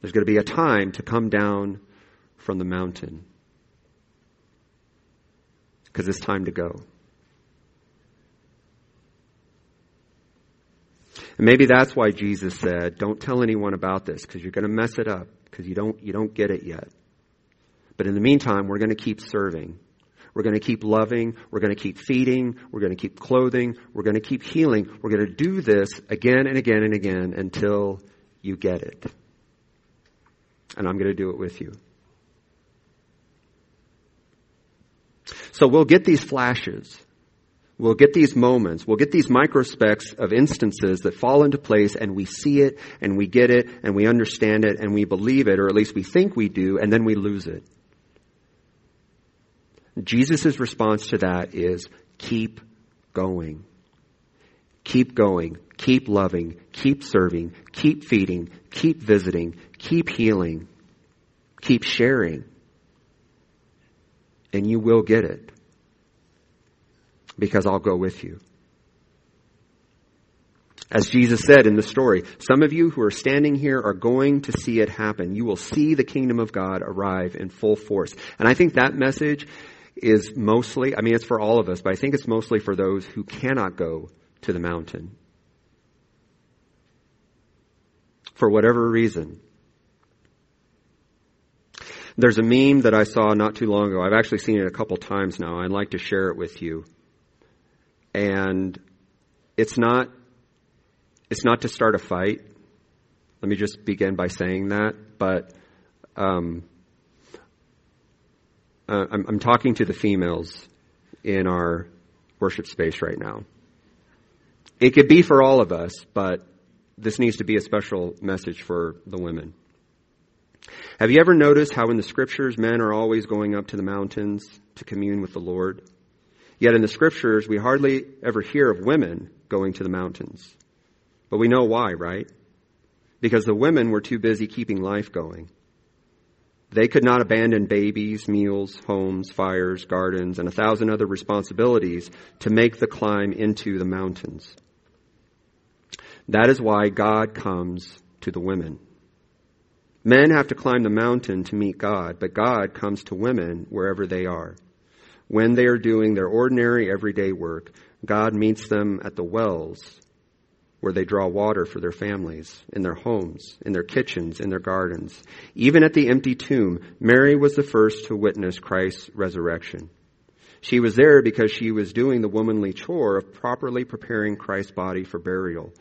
There's 0.00 0.12
going 0.12 0.26
to 0.26 0.32
be 0.32 0.38
a 0.38 0.42
time 0.42 0.92
to 0.92 1.02
come 1.02 1.28
down 1.28 1.80
from 2.36 2.58
the 2.58 2.64
mountain. 2.64 3.24
Because 5.84 6.08
it's 6.08 6.18
time 6.18 6.46
to 6.46 6.50
go. 6.50 6.80
And 11.38 11.46
maybe 11.46 11.66
that's 11.66 11.94
why 11.94 12.10
Jesus 12.10 12.58
said, 12.58 12.98
don't 12.98 13.20
tell 13.20 13.42
anyone 13.42 13.74
about 13.74 14.04
this 14.04 14.22
because 14.22 14.42
you're 14.42 14.52
going 14.52 14.66
to 14.66 14.72
mess 14.74 14.98
it 14.98 15.08
up 15.08 15.28
because 15.44 15.66
you 15.66 15.74
don't, 15.74 16.02
you 16.02 16.12
don't 16.12 16.34
get 16.34 16.50
it 16.50 16.64
yet. 16.64 16.88
But 17.96 18.06
in 18.06 18.14
the 18.14 18.20
meantime, 18.20 18.66
we're 18.66 18.78
going 18.78 18.90
to 18.90 18.96
keep 18.96 19.20
serving. 19.20 19.78
We're 20.34 20.42
going 20.42 20.54
to 20.54 20.60
keep 20.60 20.82
loving. 20.82 21.36
We're 21.50 21.60
going 21.60 21.74
to 21.74 21.80
keep 21.80 21.98
feeding. 21.98 22.56
We're 22.72 22.80
going 22.80 22.90
to 22.90 22.96
keep 22.96 23.20
clothing. 23.20 23.76
We're 23.92 24.02
going 24.02 24.14
to 24.14 24.20
keep 24.20 24.42
healing. 24.42 24.88
We're 25.00 25.10
going 25.10 25.26
to 25.26 25.32
do 25.32 25.60
this 25.60 26.00
again 26.08 26.46
and 26.48 26.56
again 26.56 26.82
and 26.82 26.92
again 26.92 27.34
until 27.36 28.00
you 28.42 28.56
get 28.56 28.82
it. 28.82 29.04
And 30.76 30.88
I'm 30.88 30.98
going 30.98 31.10
to 31.10 31.14
do 31.14 31.30
it 31.30 31.38
with 31.38 31.60
you. 31.60 31.72
So 35.52 35.68
we'll 35.68 35.84
get 35.84 36.04
these 36.04 36.22
flashes. 36.22 37.03
We'll 37.76 37.94
get 37.94 38.12
these 38.12 38.36
moments. 38.36 38.86
We'll 38.86 38.96
get 38.96 39.10
these 39.10 39.26
microspecks 39.26 40.14
of 40.16 40.32
instances 40.32 41.00
that 41.00 41.14
fall 41.14 41.42
into 41.44 41.58
place 41.58 41.96
and 41.96 42.14
we 42.14 42.24
see 42.24 42.60
it 42.60 42.78
and 43.00 43.16
we 43.16 43.26
get 43.26 43.50
it 43.50 43.68
and 43.82 43.96
we 43.96 44.06
understand 44.06 44.64
it 44.64 44.78
and 44.78 44.94
we 44.94 45.04
believe 45.04 45.48
it, 45.48 45.58
or 45.58 45.66
at 45.66 45.74
least 45.74 45.94
we 45.94 46.04
think 46.04 46.36
we 46.36 46.48
do, 46.48 46.78
and 46.78 46.92
then 46.92 47.04
we 47.04 47.16
lose 47.16 47.46
it. 47.46 47.64
Jesus' 50.02 50.58
response 50.58 51.08
to 51.08 51.18
that 51.18 51.54
is 51.54 51.88
keep 52.18 52.60
going. 53.12 53.64
Keep 54.84 55.14
going. 55.14 55.58
Keep 55.76 56.08
loving. 56.08 56.60
Keep 56.72 57.02
serving. 57.02 57.54
Keep 57.72 58.04
feeding. 58.04 58.50
Keep 58.70 59.02
visiting. 59.02 59.56
Keep 59.78 60.10
healing. 60.10 60.68
Keep 61.60 61.84
sharing. 61.84 62.44
And 64.52 64.68
you 64.68 64.78
will 64.78 65.02
get 65.02 65.24
it. 65.24 65.50
Because 67.38 67.66
I'll 67.66 67.78
go 67.78 67.96
with 67.96 68.22
you. 68.22 68.40
As 70.90 71.08
Jesus 71.08 71.40
said 71.40 71.66
in 71.66 71.74
the 71.74 71.82
story, 71.82 72.22
some 72.38 72.62
of 72.62 72.72
you 72.72 72.90
who 72.90 73.02
are 73.02 73.10
standing 73.10 73.56
here 73.56 73.80
are 73.80 73.94
going 73.94 74.42
to 74.42 74.52
see 74.52 74.80
it 74.80 74.88
happen. 74.88 75.34
You 75.34 75.44
will 75.44 75.56
see 75.56 75.94
the 75.94 76.04
kingdom 76.04 76.38
of 76.38 76.52
God 76.52 76.82
arrive 76.82 77.34
in 77.34 77.48
full 77.48 77.74
force. 77.74 78.14
And 78.38 78.46
I 78.46 78.54
think 78.54 78.74
that 78.74 78.94
message 78.94 79.48
is 79.96 80.36
mostly, 80.36 80.96
I 80.96 81.00
mean, 81.00 81.14
it's 81.14 81.24
for 81.24 81.40
all 81.40 81.58
of 81.58 81.68
us, 81.68 81.80
but 81.80 81.92
I 81.92 81.96
think 81.96 82.14
it's 82.14 82.28
mostly 82.28 82.60
for 82.60 82.76
those 82.76 83.04
who 83.06 83.24
cannot 83.24 83.76
go 83.76 84.10
to 84.42 84.52
the 84.52 84.60
mountain. 84.60 85.16
For 88.34 88.50
whatever 88.50 88.88
reason. 88.88 89.40
There's 92.16 92.38
a 92.38 92.42
meme 92.42 92.82
that 92.82 92.94
I 92.94 93.04
saw 93.04 93.34
not 93.34 93.56
too 93.56 93.66
long 93.66 93.88
ago. 93.88 94.00
I've 94.00 94.12
actually 94.12 94.38
seen 94.38 94.58
it 94.58 94.66
a 94.66 94.70
couple 94.70 94.96
times 94.96 95.40
now. 95.40 95.60
I'd 95.60 95.70
like 95.70 95.90
to 95.90 95.98
share 95.98 96.28
it 96.28 96.36
with 96.36 96.62
you. 96.62 96.84
And 98.14 98.78
it's 99.56 99.76
not, 99.76 100.08
it's 101.30 101.44
not 101.44 101.62
to 101.62 101.68
start 101.68 101.94
a 101.94 101.98
fight. 101.98 102.40
Let 103.42 103.48
me 103.48 103.56
just 103.56 103.84
begin 103.84 104.14
by 104.14 104.28
saying 104.28 104.68
that. 104.68 104.94
But, 105.18 105.52
um, 106.16 106.62
uh, 108.88 109.06
I'm, 109.10 109.26
I'm 109.28 109.38
talking 109.38 109.74
to 109.74 109.84
the 109.84 109.92
females 109.92 110.68
in 111.22 111.46
our 111.46 111.88
worship 112.38 112.66
space 112.66 113.00
right 113.02 113.18
now. 113.18 113.44
It 114.80 114.90
could 114.90 115.08
be 115.08 115.22
for 115.22 115.42
all 115.42 115.60
of 115.60 115.72
us, 115.72 115.92
but 116.12 116.46
this 116.98 117.18
needs 117.18 117.36
to 117.36 117.44
be 117.44 117.56
a 117.56 117.60
special 117.60 118.14
message 118.20 118.62
for 118.62 118.96
the 119.06 119.18
women. 119.18 119.54
Have 120.98 121.10
you 121.10 121.20
ever 121.20 121.34
noticed 121.34 121.74
how 121.74 121.88
in 121.90 121.96
the 121.96 122.02
scriptures 122.02 122.58
men 122.58 122.80
are 122.80 122.92
always 122.92 123.26
going 123.26 123.54
up 123.54 123.68
to 123.68 123.76
the 123.76 123.82
mountains 123.82 124.46
to 124.76 124.84
commune 124.84 125.20
with 125.20 125.32
the 125.32 125.40
Lord? 125.40 125.82
Yet 126.64 126.74
in 126.74 126.80
the 126.80 126.88
scriptures 126.88 127.46
we 127.46 127.58
hardly 127.58 128.06
ever 128.22 128.40
hear 128.40 128.70
of 128.70 128.86
women 128.86 129.28
going 129.50 129.74
to 129.74 129.82
the 129.82 129.90
mountains. 129.90 130.56
But 131.28 131.36
we 131.36 131.46
know 131.46 131.64
why, 131.64 131.92
right? 131.92 132.26
Because 133.20 133.44
the 133.44 133.54
women 133.54 133.90
were 133.90 134.00
too 134.00 134.18
busy 134.18 134.46
keeping 134.46 134.80
life 134.80 135.12
going. 135.12 135.50
They 136.70 136.88
could 136.88 137.04
not 137.04 137.20
abandon 137.20 137.66
babies, 137.66 138.28
meals, 138.28 138.80
homes, 138.86 139.30
fires, 139.30 139.84
gardens, 139.84 140.38
and 140.38 140.48
a 140.48 140.50
thousand 140.50 140.88
other 140.88 141.04
responsibilities 141.04 142.10
to 142.38 142.48
make 142.48 142.78
the 142.78 142.86
climb 142.86 143.34
into 143.34 143.78
the 143.78 143.84
mountains. 143.84 144.56
That 146.30 146.48
is 146.48 146.62
why 146.62 146.88
God 146.88 147.34
comes 147.34 147.94
to 148.22 148.30
the 148.30 148.40
women. 148.40 148.78
Men 150.02 150.30
have 150.30 150.46
to 150.46 150.54
climb 150.54 150.82
the 150.82 150.88
mountain 150.88 151.44
to 151.44 151.56
meet 151.56 151.76
God, 151.76 152.18
but 152.18 152.32
God 152.32 152.72
comes 152.72 153.04
to 153.04 153.14
women 153.14 153.66
wherever 153.68 154.06
they 154.06 154.24
are. 154.24 154.56
When 155.28 155.54
they 155.54 155.66
are 155.66 155.78
doing 155.78 156.14
their 156.14 156.26
ordinary 156.26 156.90
everyday 156.90 157.32
work, 157.32 157.72
God 158.04 158.34
meets 158.34 158.68
them 158.68 159.00
at 159.04 159.16
the 159.16 159.24
wells 159.24 160.00
where 160.84 160.92
they 160.92 161.06
draw 161.06 161.26
water 161.26 161.64
for 161.64 161.80
their 161.80 161.92
families, 161.92 162.62
in 162.74 162.82
their 162.82 162.94
homes, 162.94 163.56
in 163.64 163.72
their 163.72 163.82
kitchens, 163.82 164.38
in 164.38 164.50
their 164.50 164.58
gardens. 164.58 165.18
Even 165.54 165.82
at 165.82 165.94
the 165.94 166.10
empty 166.10 166.34
tomb, 166.34 166.78
Mary 167.00 167.36
was 167.36 167.54
the 167.54 167.62
first 167.62 168.08
to 168.08 168.14
witness 168.14 168.58
Christ's 168.58 169.08
resurrection. 169.14 169.88
She 170.60 170.80
was 170.80 170.94
there 170.94 171.22
because 171.22 171.50
she 171.50 171.70
was 171.70 171.94
doing 171.94 172.20
the 172.20 172.28
womanly 172.28 172.74
chore 172.74 173.16
of 173.16 173.32
properly 173.32 173.84
preparing 173.84 174.36
Christ's 174.36 174.72
body 174.72 175.04
for 175.04 175.18
burial. 175.18 175.72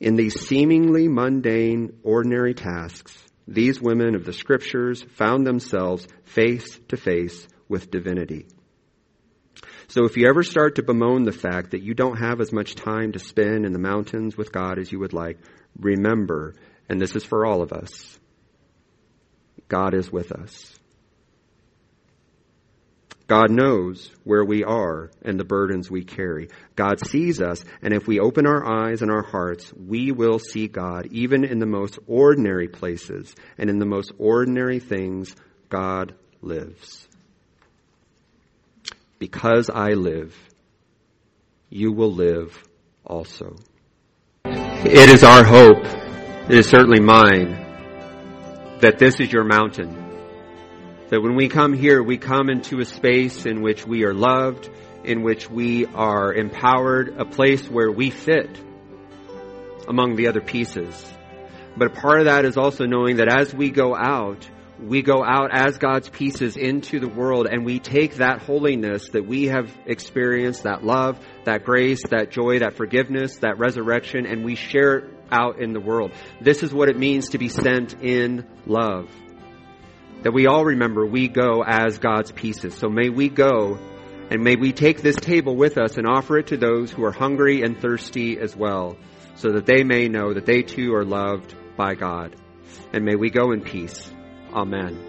In 0.00 0.16
these 0.16 0.40
seemingly 0.40 1.08
mundane, 1.08 1.98
ordinary 2.02 2.54
tasks, 2.54 3.22
these 3.46 3.82
women 3.82 4.14
of 4.14 4.24
the 4.24 4.32
scriptures 4.32 5.02
found 5.16 5.46
themselves 5.46 6.08
face 6.24 6.80
to 6.88 6.96
face 6.96 7.46
with 7.68 7.90
divinity. 7.90 8.46
So 9.88 10.04
if 10.04 10.18
you 10.18 10.28
ever 10.28 10.42
start 10.42 10.74
to 10.74 10.82
bemoan 10.82 11.24
the 11.24 11.32
fact 11.32 11.70
that 11.70 11.82
you 11.82 11.94
don't 11.94 12.18
have 12.18 12.42
as 12.42 12.52
much 12.52 12.74
time 12.74 13.12
to 13.12 13.18
spend 13.18 13.64
in 13.64 13.72
the 13.72 13.78
mountains 13.78 14.36
with 14.36 14.52
God 14.52 14.78
as 14.78 14.92
you 14.92 14.98
would 14.98 15.14
like, 15.14 15.38
remember, 15.80 16.54
and 16.90 17.00
this 17.00 17.16
is 17.16 17.24
for 17.24 17.46
all 17.46 17.62
of 17.62 17.72
us, 17.72 18.18
God 19.68 19.94
is 19.94 20.12
with 20.12 20.30
us. 20.30 20.78
God 23.28 23.50
knows 23.50 24.10
where 24.24 24.44
we 24.44 24.62
are 24.62 25.10
and 25.22 25.40
the 25.40 25.44
burdens 25.44 25.90
we 25.90 26.04
carry. 26.04 26.48
God 26.76 27.06
sees 27.06 27.40
us, 27.40 27.64
and 27.82 27.94
if 27.94 28.06
we 28.06 28.20
open 28.20 28.46
our 28.46 28.66
eyes 28.66 29.00
and 29.00 29.10
our 29.10 29.22
hearts, 29.22 29.72
we 29.74 30.12
will 30.12 30.38
see 30.38 30.68
God 30.68 31.08
even 31.12 31.44
in 31.44 31.60
the 31.60 31.66
most 31.66 31.98
ordinary 32.06 32.68
places 32.68 33.34
and 33.56 33.70
in 33.70 33.78
the 33.78 33.86
most 33.86 34.12
ordinary 34.18 34.80
things, 34.80 35.34
God 35.70 36.14
lives. 36.42 37.07
Because 39.18 39.68
I 39.68 39.94
live, 39.94 40.36
you 41.70 41.92
will 41.92 42.12
live 42.12 42.56
also. 43.04 43.56
It 44.44 45.10
is 45.10 45.24
our 45.24 45.44
hope, 45.44 45.84
it 46.48 46.56
is 46.56 46.68
certainly 46.68 47.00
mine, 47.00 47.66
that 48.80 48.98
this 48.98 49.18
is 49.18 49.32
your 49.32 49.44
mountain. 49.44 50.04
That 51.08 51.20
when 51.20 51.34
we 51.34 51.48
come 51.48 51.72
here, 51.72 52.02
we 52.02 52.16
come 52.16 52.48
into 52.48 52.80
a 52.80 52.84
space 52.84 53.44
in 53.44 53.60
which 53.60 53.86
we 53.86 54.04
are 54.04 54.14
loved, 54.14 54.70
in 55.04 55.22
which 55.22 55.50
we 55.50 55.86
are 55.86 56.32
empowered, 56.32 57.16
a 57.18 57.24
place 57.24 57.68
where 57.68 57.90
we 57.90 58.10
fit 58.10 58.60
among 59.88 60.16
the 60.16 60.28
other 60.28 60.40
pieces. 60.40 60.94
But 61.76 61.88
a 61.88 62.00
part 62.00 62.20
of 62.20 62.26
that 62.26 62.44
is 62.44 62.56
also 62.56 62.84
knowing 62.84 63.16
that 63.16 63.28
as 63.28 63.54
we 63.54 63.70
go 63.70 63.96
out, 63.96 64.48
we 64.80 65.02
go 65.02 65.24
out 65.24 65.50
as 65.52 65.78
God's 65.78 66.08
pieces 66.08 66.56
into 66.56 67.00
the 67.00 67.08
world 67.08 67.46
and 67.50 67.64
we 67.64 67.80
take 67.80 68.16
that 68.16 68.42
holiness 68.42 69.08
that 69.10 69.26
we 69.26 69.46
have 69.46 69.76
experienced, 69.86 70.62
that 70.62 70.84
love, 70.84 71.18
that 71.44 71.64
grace, 71.64 72.02
that 72.10 72.30
joy, 72.30 72.60
that 72.60 72.76
forgiveness, 72.76 73.38
that 73.38 73.58
resurrection, 73.58 74.26
and 74.26 74.44
we 74.44 74.54
share 74.54 74.98
it 74.98 75.14
out 75.30 75.60
in 75.60 75.72
the 75.72 75.80
world. 75.80 76.12
This 76.40 76.62
is 76.62 76.72
what 76.72 76.88
it 76.88 76.96
means 76.96 77.30
to 77.30 77.38
be 77.38 77.48
sent 77.48 77.94
in 78.02 78.46
love. 78.66 79.10
That 80.22 80.32
we 80.32 80.46
all 80.46 80.64
remember 80.64 81.06
we 81.06 81.28
go 81.28 81.62
as 81.66 81.98
God's 81.98 82.32
pieces. 82.32 82.74
So 82.74 82.88
may 82.88 83.08
we 83.08 83.28
go 83.28 83.78
and 84.30 84.42
may 84.42 84.56
we 84.56 84.72
take 84.72 85.00
this 85.00 85.16
table 85.16 85.56
with 85.56 85.78
us 85.78 85.96
and 85.96 86.06
offer 86.06 86.38
it 86.38 86.48
to 86.48 86.56
those 86.56 86.90
who 86.90 87.04
are 87.04 87.12
hungry 87.12 87.62
and 87.62 87.80
thirsty 87.80 88.38
as 88.38 88.54
well, 88.54 88.96
so 89.36 89.52
that 89.52 89.64
they 89.64 89.84
may 89.84 90.08
know 90.08 90.34
that 90.34 90.44
they 90.44 90.62
too 90.62 90.94
are 90.94 91.04
loved 91.04 91.54
by 91.76 91.94
God. 91.94 92.36
And 92.92 93.04
may 93.04 93.16
we 93.16 93.30
go 93.30 93.52
in 93.52 93.62
peace. 93.62 94.12
Amen. 94.52 95.07